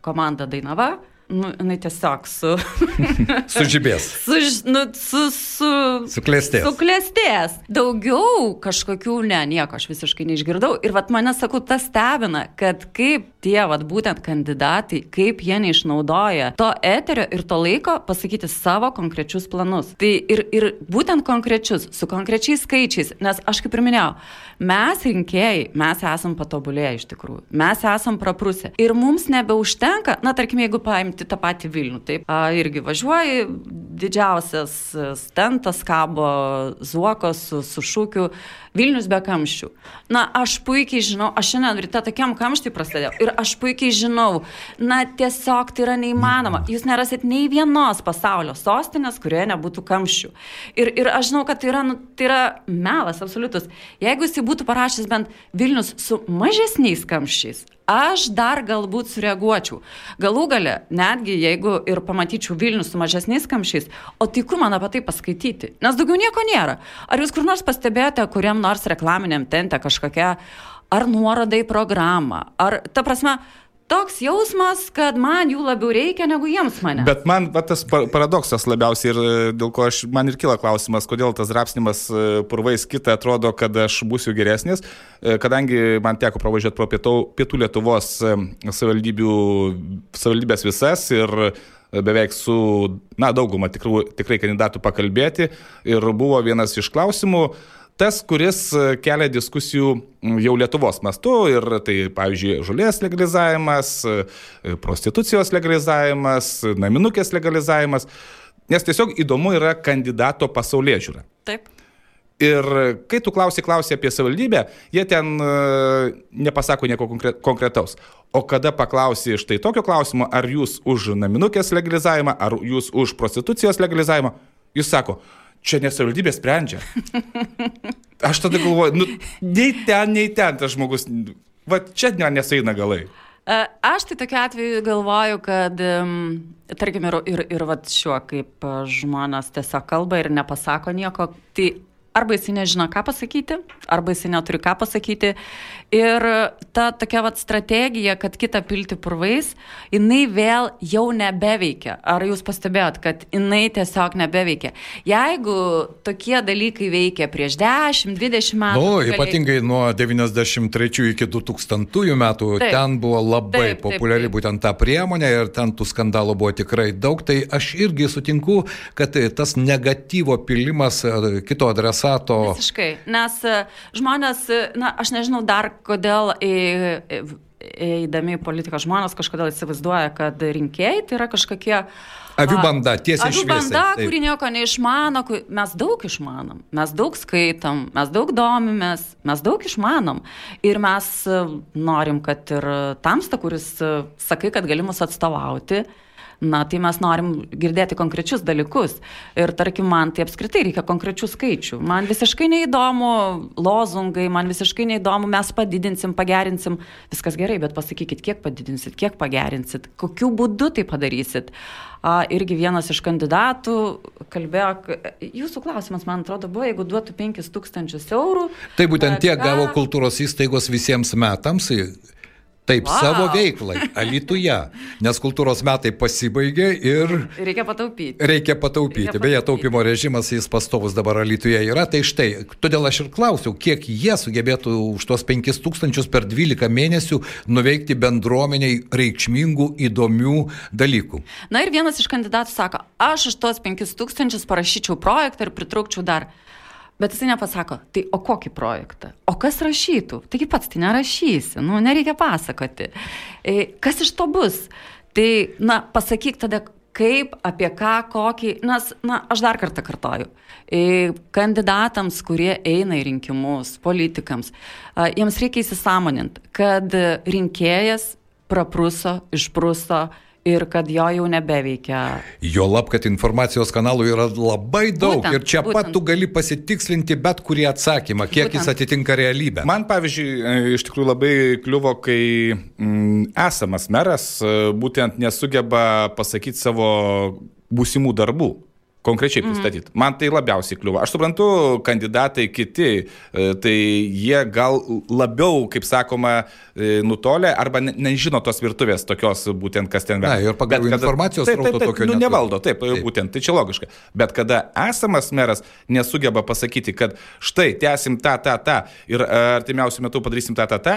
komanda 0.03 0.49
Dainava 0.51 0.97
nu, 1.33 1.49
jinai 1.59 1.77
tiesiog 1.81 2.27
su... 2.29 2.53
Sužibės. 3.53 4.05
su, 4.25 4.39
nu, 4.69 4.83
su, 4.97 5.23
su... 5.33 5.69
Suklestės. 6.13 6.65
Suklestės. 6.67 7.57
Daugiau 7.71 8.53
kažkokių, 8.63 9.19
ne, 9.31 9.41
nieko 9.55 9.79
aš 9.79 9.89
visiškai 9.91 10.27
neišgirdau. 10.29 10.75
Ir 10.85 10.95
vat 10.95 11.11
mane, 11.13 11.33
sakau, 11.37 11.63
tas 11.65 11.87
stebina, 11.89 12.45
kad 12.59 12.87
kaip 12.95 13.32
tie, 13.43 13.59
vat 13.69 13.83
būtent 13.87 14.21
kandidatai, 14.23 15.03
kaip 15.13 15.43
jie 15.43 15.59
neišnaudoja 15.63 16.53
to 16.59 16.69
eterio 16.85 17.25
ir 17.35 17.43
to 17.47 17.59
laiko 17.59 17.97
pasakyti 18.07 18.49
savo 18.51 18.91
konkrečius 18.95 19.47
planus. 19.51 19.93
Tai 19.99 20.11
ir, 20.11 20.45
ir 20.55 20.69
būtent 20.91 21.25
konkrečius, 21.27 21.89
su 21.95 22.09
konkrečiais 22.09 22.63
skaičiais, 22.63 23.13
nes 23.23 23.41
aš 23.49 23.63
kaip 23.65 23.75
ir 23.77 23.83
minėjau, 23.85 24.09
mes 24.63 25.05
rinkėjai, 25.07 25.67
mes 25.79 26.03
esam 26.13 26.37
patobulėję 26.39 26.93
iš 26.99 27.07
tikrųjų, 27.13 27.43
mes 27.63 27.83
esam 27.93 28.19
praprusę. 28.21 28.73
Ir 28.81 28.95
mums 28.97 29.27
nebeužtenka, 29.31 30.19
na 30.25 30.35
tarkim, 30.37 30.63
jeigu 30.63 30.81
paimti 30.83 31.27
tą 31.27 31.39
patį 31.39 31.71
Vilnių. 31.73 32.01
Taip, 32.03 32.25
a, 32.27 32.51
irgi 32.55 32.83
važiuoji, 32.83 33.45
didžiausias 34.03 34.73
stentas 35.19 35.83
kabo 35.87 36.27
zuokos 36.83 37.41
su, 37.49 37.61
su 37.65 37.83
šūkiu 37.83 38.29
Vilnius 38.73 39.05
be 39.09 39.19
kamščių. 39.21 39.69
Na, 40.13 40.23
aš 40.39 40.55
puikiai 40.65 41.03
žinau, 41.05 41.29
aš 41.37 41.51
šiandien 41.53 41.81
ryte 41.85 42.01
tokiam 42.07 42.33
kamštį 42.37 42.71
prasidėjau 42.73 43.11
ir 43.21 43.31
aš 43.39 43.53
puikiai 43.61 43.93
žinau, 43.93 44.41
na, 44.81 45.03
tiesiog 45.19 45.73
tai 45.75 45.85
yra 45.85 45.97
neįmanoma. 46.01 46.63
Jūs 46.71 46.87
nerasit 46.89 47.25
nei 47.27 47.45
vienos 47.51 48.01
pasaulio 48.05 48.55
sostinės, 48.57 49.19
kurioje 49.21 49.45
nebūtų 49.53 49.85
kamščių. 49.89 50.31
Ir, 50.73 50.93
ir 51.03 51.11
aš 51.13 51.29
žinau, 51.29 51.43
kad 51.49 51.61
tai 51.61 51.69
yra, 51.69 51.83
nu, 51.85 51.99
tai 52.17 52.29
yra 52.29 52.41
melas 52.65 53.21
absoliutus. 53.21 53.69
Jeigu 54.01 54.25
jis 54.25 54.41
būtų 54.41 54.65
parašęs 54.69 55.09
bent 55.11 55.29
Vilnius 55.53 55.93
su 56.01 56.23
mažesniais 56.25 57.05
kamščiais, 57.09 57.67
aš 57.89 58.27
dar 58.35 58.63
galbūt 58.65 59.11
sureaguočiau. 59.11 59.81
Galų 60.21 60.45
gale, 60.51 60.75
netgi 60.93 61.35
jeigu 61.41 61.77
ir 61.89 62.01
pamatyčiau 62.05 62.57
Vilnius 62.59 62.93
su 62.93 63.01
mažesniais 63.01 63.47
kamščiais, 63.49 63.89
o 64.19 64.27
tai 64.27 64.45
kur 64.47 64.61
man 64.61 64.75
apie 64.75 64.93
tai 64.95 65.03
paskaityti? 65.05 65.73
Nes 65.83 65.97
daugiau 65.99 66.19
nieko 66.19 66.45
nėra. 66.47 66.77
Ar 67.07 67.23
jūs 67.23 67.33
kur 67.35 67.47
nors 67.47 67.65
pastebėjote, 67.65 68.25
kuriam 68.33 68.61
nors 68.63 68.87
reklaminiam 68.89 69.47
tente 69.49 69.79
kažkokia 69.83 70.37
ar 70.93 71.07
nuoroda 71.09 71.57
į 71.57 71.65
programą, 71.67 72.45
ar 72.61 72.81
ta 72.93 73.03
prasme, 73.05 73.39
toks 73.91 74.21
jausmas, 74.23 74.85
kad 74.95 75.17
man 75.19 75.49
jų 75.51 75.59
labiau 75.63 75.91
reikia 75.93 76.25
negu 76.29 76.47
jiems 76.49 76.81
mane. 76.85 77.03
Bet 77.07 77.25
man 77.29 77.51
va, 77.53 77.61
tas 77.65 77.81
paradoksas 77.87 78.67
labiausiai 78.69 79.11
ir 79.11 79.17
e, 79.19 79.25
dėl 79.57 79.71
ko 79.75 79.81
aš, 79.89 79.95
man 80.13 80.25
ir 80.31 80.37
kyla 80.39 80.57
klausimas, 80.61 81.07
kodėl 81.09 81.31
tas 81.37 81.49
rapsnimas 81.53 81.99
e, 82.09 82.11
purvais 82.49 82.83
kitą 82.89 83.11
atrodo, 83.17 83.49
kad 83.57 83.71
aš 83.85 83.93
būsiu 84.09 84.31
geresnis, 84.37 84.79
e, 85.21 85.23
kadangi 85.41 85.79
man 86.03 86.15
teko 86.21 86.37
pravažiuoti 86.41 86.77
pro 86.77 86.87
pietų, 86.91 87.15
pietų 87.37 87.55
Lietuvos 87.63 88.07
savivaldybės 88.23 90.61
visas 90.67 91.01
ir 91.13 91.29
beveik 91.93 92.31
su, 92.33 92.55
na, 93.21 93.29
dauguma 93.35 93.67
tikrų, 93.69 94.03
tikrai 94.17 94.37
kandidatų 94.41 94.79
pakalbėti 94.83 95.43
ir 95.85 96.01
buvo 96.17 96.41
vienas 96.45 96.77
iš 96.79 96.89
klausimų, 96.93 97.43
tas, 97.99 98.21
kuris 98.27 98.59
e, 98.75 98.85
kelia 99.03 99.29
diskusijų 99.31 99.93
jau 100.43 100.55
Lietuvos 100.59 101.01
mastu 101.05 101.35
ir 101.51 101.67
tai, 101.85 101.97
pavyzdžiui, 102.15 102.61
žolės 102.67 103.01
legalizavimas, 103.03 103.93
e, 104.07 104.75
prostitucijos 104.83 105.53
legalizavimas, 105.55 106.55
naminukės 106.79 107.33
legalizavimas, 107.35 108.07
nes 108.71 108.87
tiesiog 108.87 109.15
įdomu 109.21 109.53
yra 109.59 109.75
kandidato 109.77 110.49
pasaulyje 110.51 111.07
žiūra. 111.07 111.23
Taip. 111.47 111.69
Ir 112.43 112.65
kai 113.07 113.19
tu 113.23 113.31
klausi, 113.31 113.61
klausi 113.63 113.93
apie 113.95 114.09
savivaldybę, 114.11 114.63
jie 114.91 115.03
ten 115.07 115.35
uh, 115.37 116.09
nepasako 116.33 116.89
nieko 116.89 117.05
konkretaus. 117.45 117.93
O 118.33 118.41
kada 118.49 118.71
paklausi 118.73 119.37
štai 119.37 119.59
tokio 119.61 119.83
klausimo, 119.85 120.25
ar 120.33 120.47
jūs 120.49 120.79
už 120.89 121.11
naminukės 121.21 121.69
legalizavimą, 121.77 122.33
ar 122.33 122.57
jūs 122.57 122.89
už 122.89 123.13
prostitucijos 123.19 123.77
legalizavimą, 123.79 124.33
jis 124.75 124.89
sako, 124.89 125.19
čia 125.63 125.79
nesavivaldybė 125.83 126.33
sprendžia. 126.35 126.81
Aš 128.23 128.43
tada 128.45 128.61
galvoju, 128.61 128.95
nu, 128.99 129.07
nei 129.43 129.73
ten, 129.87 130.13
nei 130.15 130.29
ten 130.35 130.59
tas 130.59 130.75
žmogus, 130.75 131.07
va 131.67 131.81
čia 131.91 132.13
ne, 132.15 132.29
nesaina 132.37 132.75
galai. 132.77 133.05
E, 133.43 133.57
aš 133.83 134.07
tai 134.09 134.19
tokiu 134.21 134.39
atveju 134.39 134.83
galvoju, 134.85 135.39
kad, 135.43 135.81
tarkim, 136.79 137.07
ir, 137.09 137.17
ir, 137.31 137.45
ir 137.57 137.65
vat 137.67 137.89
šiuo, 137.91 138.19
kaip 138.29 138.67
žmonės 138.99 139.51
tiesiog 139.55 139.87
kalba 139.89 140.21
ir 140.21 140.31
nepasako 140.31 140.95
nieko, 140.95 141.33
tai 141.57 141.73
arba 142.13 142.37
jisai 142.37 142.53
nežino, 142.59 142.87
ką 142.93 143.03
pasakyti, 143.09 143.57
arba 143.89 144.13
jisai 144.13 144.31
neturi 144.33 144.61
ką 144.61 144.75
pasakyti. 144.79 145.33
Ir 145.93 146.25
ta 146.73 146.87
tokia 146.97 147.21
vat 147.21 147.37
strategija, 147.37 148.15
kad 148.17 148.33
kitą 148.41 148.63
pilti 148.65 148.95
purvais, 148.97 149.51
jinai 149.93 150.23
vėl 150.25 150.71
jau 150.81 151.05
nebeveikia. 151.13 151.99
Ar 152.01 152.25
jūs 152.25 152.41
pastebėjot, 152.45 152.97
kad 153.03 153.25
jinai 153.33 153.67
tiesiog 153.73 154.17
nebeveikia? 154.17 154.71
Jeigu 155.05 155.57
tokie 156.05 156.39
dalykai 156.45 156.89
veikia 156.93 157.27
prieš 157.29 157.59
10-20 157.61 158.57
metų. 158.61 158.81
Nu, 158.81 158.95
gali... 159.03 159.13
ypatingai 159.13 159.59
nuo 159.61 159.83
93 159.93 161.11
iki 161.11 161.29
2000 161.29 162.17
metų 162.23 162.49
taip, 162.57 162.73
ten 162.73 162.97
buvo 163.01 163.21
labai 163.21 163.73
taip, 163.75 163.83
populiari 163.85 164.25
taip, 164.25 164.31
taip. 164.31 164.37
būtent 164.37 164.65
ta 164.65 164.73
priemonė 164.77 165.29
ir 165.43 165.53
ten 165.53 165.75
tų 165.77 165.89
skandalų 165.93 166.37
buvo 166.41 166.53
tikrai 166.57 166.89
daug. 166.93 167.21
Tai 167.21 167.37
aš 167.53 167.73
irgi 167.77 168.09
sutinku, 168.09 168.63
kad 168.97 169.13
tas 169.37 169.53
negatyvo 169.61 170.39
pilimas 170.47 171.03
e, 171.05 171.13
kito 171.45 171.69
adresato 171.69 172.02
adresato. 172.03 172.53
Visiškai, 172.53 172.89
nes 173.07 173.43
e, 173.43 173.59
žmonės, 173.95 174.49
e, 174.49 174.63
na, 174.79 174.93
aš 174.99 175.13
nežinau 175.15 175.43
dar, 175.45 175.71
kodėl 175.85 176.33
eidami 177.63 178.35
į 178.35 178.43
politiką 178.43 178.79
žmonės 178.81 179.15
kažkodėl 179.15 179.53
įsivaizduoja, 179.53 180.11
kad 180.15 180.41
rinkėjai 180.41 181.05
tai 181.07 181.17
yra 181.19 181.29
kažkokie 181.31 181.79
Avių 182.33 182.55
banda, 182.63 182.95
tiesiai 182.97 183.29
viso. 183.29 183.43
Avių 183.43 183.49
banda, 183.51 183.81
taip. 183.93 184.07
kuri 184.09 184.19
nieko 184.23 184.47
neišmano, 184.49 185.21
mes 185.53 185.75
daug 185.77 186.01
išmanom, 186.01 186.63
mes 186.73 186.93
daug 186.97 187.13
skaitom, 187.13 187.83
mes 187.93 188.09
daug 188.09 188.31
domimės, 188.33 189.03
mes 189.21 189.43
daug 189.45 189.61
išmanom. 189.61 190.23
Ir 190.65 190.81
mes 190.81 191.09
e, 191.29 191.43
norim, 191.77 192.23
kad 192.25 192.49
ir 192.57 192.67
tamsta, 193.05 193.37
kuris 193.37 193.75
sakai, 194.17 194.49
kad 194.55 194.65
gali 194.65 194.81
mus 194.81 195.03
atstovauti, 195.05 195.83
na, 196.43 196.63
tai 196.67 196.79
mes 196.83 196.99
norim 197.03 197.31
girdėti 197.49 197.97
konkrečius 197.99 198.43
dalykus. 198.45 198.97
Ir 199.39 199.53
tarkim, 199.57 199.87
man 199.89 200.11
tai 200.15 200.25
apskritai 200.27 200.65
reikia 200.67 200.83
konkrečių 200.85 201.29
skaičių. 201.31 201.79
Man 201.83 202.09
visiškai 202.09 202.49
neįdomu 202.51 203.13
lozungai, 203.57 204.27
man 204.33 204.51
visiškai 204.51 204.87
neįdomu, 204.93 205.29
mes 205.31 205.53
padidinsim, 205.55 206.15
pagerinsim. 206.17 206.79
Viskas 207.13 207.39
gerai, 207.39 207.59
bet 207.63 207.75
pasakykit, 207.77 208.21
kiek 208.25 208.43
padidinsit, 208.43 208.97
kiek 208.99 209.17
pagerinsit, 209.19 209.89
kokiu 209.99 210.31
būdu 210.35 210.73
tai 210.75 210.85
padarysit. 210.87 211.53
A, 212.03 212.25
irgi 212.35 212.57
vienas 212.59 212.89
iš 212.91 212.99
kandidatų 213.05 213.75
kalbėjo, 214.33 214.97
jūsų 215.23 215.61
klausimas, 215.63 216.03
man 216.09 216.25
atrodo, 216.25 216.49
buvo, 216.51 216.67
jeigu 216.67 216.83
duotų 216.83 217.15
5000 217.15 218.11
eurų. 218.11 218.49
Tai 218.75 218.89
būtent 218.91 219.23
tiek 219.23 219.37
ką... 219.39 219.45
gavo 219.45 219.69
kultūros 219.71 220.19
įstaigos 220.25 220.67
visiems 220.73 221.15
metams 221.15 221.71
Taip, 222.65 222.85
Wow. 222.87 222.99
savo 223.01 223.25
veiklai, 223.33 223.89
Alituje, 223.99 224.55
nes 225.03 225.17
kultūros 225.19 225.59
metai 225.67 225.91
pasibaigė 225.91 226.69
ir 226.79 227.09
Reikia 227.43 227.65
pataupyti. 227.67 228.15
reikia 228.23 228.55
pataupyti. 228.55 229.01
Reikia 229.03 229.19
Beje, 229.19 229.41
pataupyti. 229.41 229.45
taupimo 229.67 229.81
režimas 229.83 230.29
jis 230.31 230.47
pastovus 230.47 230.93
dabar 230.95 231.17
Alituje 231.25 231.59
yra, 231.59 231.83
tai 231.85 231.99
štai, 232.07 232.45
todėl 232.63 232.87
aš 232.87 233.01
ir 233.03 233.09
klausiau, 233.11 233.51
kiek 233.53 233.83
jie 233.83 234.15
sugebėtų 234.15 234.77
už 234.95 235.03
tuos 235.05 235.25
5000 235.27 236.07
per 236.07 236.23
12 236.23 236.69
mėnesių 236.71 237.19
nuveikti 237.51 237.95
bendruomeniai 237.99 238.79
reikšmingų, 238.95 239.67
įdomių 239.89 240.47
dalykų. 240.71 241.19
Na 241.51 241.65
ir 241.67 241.71
vienas 241.75 241.99
iš 241.99 242.07
kandidatų 242.07 242.47
sako, 242.55 242.79
aš 242.97 243.27
už 243.33 243.35
tos 243.43 243.59
5000 243.59 244.39
parašyčiau 244.47 244.95
projektą 244.95 245.49
ir 245.49 245.51
pritraukčiau 245.51 245.99
dar. 246.03 246.29
Bet 247.03 247.11
jisai 247.11 247.33
nepasako, 247.33 247.81
tai 247.91 248.05
o 248.15 248.21
kokį 248.23 248.53
projektą? 248.55 249.09
O 249.27 249.33
kas 249.39 249.57
rašytų? 249.65 250.21
Taigi 250.31 250.47
pats 250.47 250.69
tai 250.71 250.79
nerašysi, 250.85 251.59
nu, 251.59 251.81
nereikia 251.83 252.13
pasakoti. 252.15 252.87
E, 253.43 253.55
Kas 253.83 253.99
iš 254.05 254.13
to 254.15 254.29
bus? 254.31 254.69
Tai, 255.11 255.27
na, 255.59 255.81
pasakyk 255.83 256.39
tada, 256.39 256.61
kaip, 256.95 257.35
apie 257.43 257.67
ką, 257.75 257.97
kokį, 258.13 258.53
nes, 258.63 258.93
na, 259.03 259.19
aš 259.27 259.43
dar 259.43 259.59
kartą 259.59 259.83
kartoju. 259.83 260.29
E, 260.63 261.11
Kandidatams, 261.35 262.21
kurie 262.23 262.53
eina 262.63 262.95
į 263.01 263.03
rinkimus, 263.09 263.75
politikams, 263.83 264.53
jiems 264.95 265.43
reikia 265.43 265.65
įsisamoninti, 265.65 266.47
kad 266.55 266.95
rinkėjas 267.27 268.13
prapruso, 268.47 269.19
išpruso 269.35 270.05
ir 270.45 270.65
kad 270.71 270.89
jo 270.91 271.05
jau 271.15 271.25
nebeveikia 271.31 271.99
Jo 272.43 272.65
lab, 272.67 272.89
kad 272.91 273.05
informacijos 273.07 273.71
kanalų 273.71 274.07
yra 274.11 274.25
labai 274.27 274.91
daug 274.91 275.21
Būtent, 275.21 275.37
ir 275.37 275.45
čia 275.47 275.61
būtent. 275.63 275.73
pat 275.77 275.91
tu 275.95 276.01
gali 276.03 276.27
pasitikslinti 276.27 277.15
bet 277.15 277.39
kurį 277.47 277.67
atsakymą, 277.71 278.27
kiek 278.27 278.49
Būtent. 278.49 278.59
jis 278.59 278.67
atitinka 278.73 279.15
realybę. 279.15 279.63
Man, 279.65 279.85
pavyzdžiui, 279.87 280.27
e, 280.43 280.73
iš 280.75 280.83
tikrųjų 280.89 281.07
labai 281.13 281.33
kliuvo, 281.63 281.95
kai 282.03 282.19
mm, 282.53 283.31
esamas 283.47 283.87
meras 283.89 284.27
e, 284.43 284.71
būtent 284.75 285.17
nesugeba 285.17 286.09
pasakyti 286.17 286.59
savo 286.59 287.39
būsimų 287.73 288.13
darbų. 288.13 288.51
Konkrečiai 289.03 289.43
pristatyti. 289.43 289.89
Mm. 289.91 289.99
Man 289.99 290.13
tai 290.15 290.29
labiausiai 290.31 290.77
kliuvo. 290.79 291.01
Aš 291.03 291.11
suprantu, 291.11 291.45
kandidatai 291.83 292.45
kiti, 292.55 292.89
e, 293.35 293.47
tai 293.59 293.73
jie 294.15 294.39
gal 294.55 294.77
labiau, 295.11 295.65
kaip 295.73 295.83
sakoma, 295.83 296.45
e, 296.71 297.01
nutolę 297.03 297.51
arba 297.59 297.81
ne, 297.83 297.91
nežino 297.97 298.39
tos 298.45 298.61
virtuvės 298.63 299.03
tokios 299.09 299.43
būtent, 299.59 299.91
kas 299.91 300.07
ten 300.07 300.21
Na, 300.23 300.37
veda. 300.37 300.53
ir 300.53 300.55
pagal 300.55 300.85
Bet 300.85 300.93
kada- 300.95 301.01
informacijos 301.03 301.45
taip, 301.51 301.59
taip, 301.59 301.75
taip, 301.81 301.89
tokio 301.91 302.07
nu, 302.07 302.15
nevaldo, 302.15 302.61
taip, 302.63 302.79
Taip. 302.79 303.03
būtent, 303.03 303.31
tai 303.35 303.41
čia 303.43 303.51
logiška. 303.57 303.91
Bet 304.15 304.31
kada 304.31 304.71
esamas 304.87 305.31
meras 305.35 305.63
nesugeba 305.89 306.39
pasakyti, 306.41 306.95
kad 306.95 307.17
štai, 307.43 307.73
tęsim 307.79 308.15
tą, 308.23 308.37
tą, 308.39 308.55
tą 308.63 308.77
ir 309.11 309.19
e, 309.19 309.27
artimiausių 309.59 310.07
metų 310.07 310.23
padarysim 310.23 310.55
tą, 310.55 310.63
tą, 310.71 310.79
tą, 310.79 310.95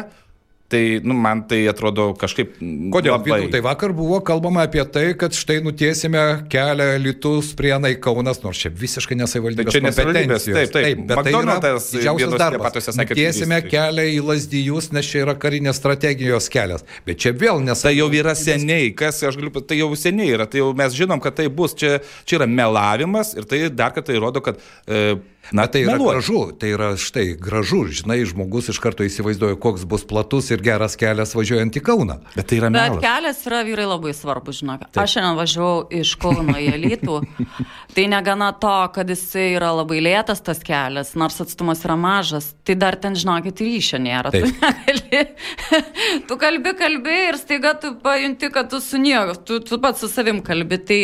tai 0.69 1.01
nu, 1.05 1.15
man 1.15 1.43
tai 1.47 1.61
atrodo 1.71 2.09
kažkaip... 2.19 2.57
Kodėl? 2.93 3.15
labai- 3.15 3.51
tai 3.53 3.61
vakar 3.65 3.93
buvo 3.97 4.19
kalbama 4.27 4.65
apie 4.67 4.83
tai, 4.91 5.05
kad 5.19 5.35
štai 5.37 5.61
nutiesime 5.65 6.23
kelią 6.53 6.89
Litus, 7.03 7.53
Prienai, 7.59 7.95
Kaunas, 8.03 8.41
nors 8.43 8.59
čia 8.65 8.73
visiškai 8.75 9.19
nesavivaldybės 9.21 9.71
Tai 9.71 9.79
čia 9.79 9.85
ne 9.85 9.93
savivaldybės, 9.95 10.49
kompetencijos. 10.49 10.73
taip, 10.75 10.89
taip. 10.89 11.05
bet 11.07 11.15
tai 11.15 11.35
McDonald's 11.35 11.89
didžiausias 11.95 12.33
vietos 12.33 12.43
darbas. 12.43 12.91
Nutiesime 12.99 13.61
kelią 13.69 14.09
į 14.17 14.19
Lasdijus, 14.27 14.91
nes 14.97 15.13
čia 15.13 15.23
yra 15.27 15.37
karinės 15.47 15.79
strategijos 15.79 16.51
kelias. 16.53 16.87
Bet 17.07 17.23
čia 17.23 17.35
vėl 17.37 17.63
nes... 17.63 17.87
Tai 17.87 17.95
jau 17.95 18.11
yra 18.11 18.35
seniai, 18.39 18.91
kas, 18.99 19.23
aš 19.23 19.39
galiu, 19.39 19.55
tai 19.63 19.79
jau 19.79 19.93
seniai 19.99 20.35
yra, 20.35 20.49
tai 20.51 20.65
jau 20.65 20.73
mes 20.77 20.99
žinom, 20.99 21.23
kad 21.23 21.39
tai 21.39 21.47
bus, 21.53 21.77
čia, 21.79 22.01
čia 22.27 22.41
yra 22.41 22.51
melavimas 22.51 23.37
ir 23.39 23.47
tai 23.47 23.67
dar 23.71 23.95
kartą 23.95 24.19
įrodo, 24.19 24.43
kad... 24.43 24.59
E, 24.91 25.17
na, 25.53 25.67
Tai 25.67 25.83
yra 25.85 25.97
meluoja. 25.97 26.17
gražu, 26.19 26.41
tai 26.59 26.71
yra 26.75 26.89
štai 26.97 27.37
gražu, 27.39 27.85
žinai, 28.01 28.21
žmogus 28.27 28.71
iš 28.73 28.79
karto 28.83 29.05
įsivaizduoja, 29.07 29.59
koks 29.61 29.85
bus 29.89 30.05
platus 30.09 30.51
ir 30.51 30.63
geras 30.65 30.97
kelias 30.99 31.35
važiuojant 31.37 31.77
į 31.77 31.83
Kauną. 31.87 32.19
Bet 32.35 32.49
tai 32.51 32.59
yra 32.61 32.71
Bet 32.71 32.97
melas. 32.97 33.03
kelias 33.05 33.43
yra 33.47 33.63
vyrai 33.67 33.87
labai 33.91 34.15
svarbus, 34.17 34.61
žinok. 34.63 34.87
Aš 34.97 35.17
šiandien 35.17 35.39
važiavau 35.39 35.87
iš 36.01 36.15
Kauno 36.23 36.57
į 36.59 36.71
Alytų. 36.75 37.19
tai 37.97 38.07
negana 38.13 38.53
to, 38.53 38.75
kad 38.95 39.09
jisai 39.13 39.53
yra 39.57 39.71
labai 39.77 40.01
lėtas 40.05 40.43
tas 40.45 40.59
kelias, 40.67 41.15
nors 41.19 41.39
atstumas 41.45 41.85
yra 41.87 41.97
mažas, 42.01 42.53
tai 42.67 42.75
dar 42.79 42.97
ten, 43.01 43.15
žinokit, 43.17 43.61
ryšio 43.63 44.01
nėra. 44.03 44.33
Tu, 44.35 44.43
Taip. 44.43 44.63
negali, 44.63 45.25
tu 46.29 46.37
kalbi, 46.41 46.75
kalbi 46.79 47.17
ir 47.31 47.39
staiga 47.41 47.75
tu 47.81 47.95
pajunti, 48.03 48.51
kad 48.53 48.71
tu 48.73 48.81
su 48.81 48.99
nieko, 49.01 49.37
tu, 49.47 49.61
tu 49.65 49.79
pats 49.83 50.01
su 50.05 50.09
savim 50.13 50.43
kalbi. 50.45 50.79
Tai 50.87 51.01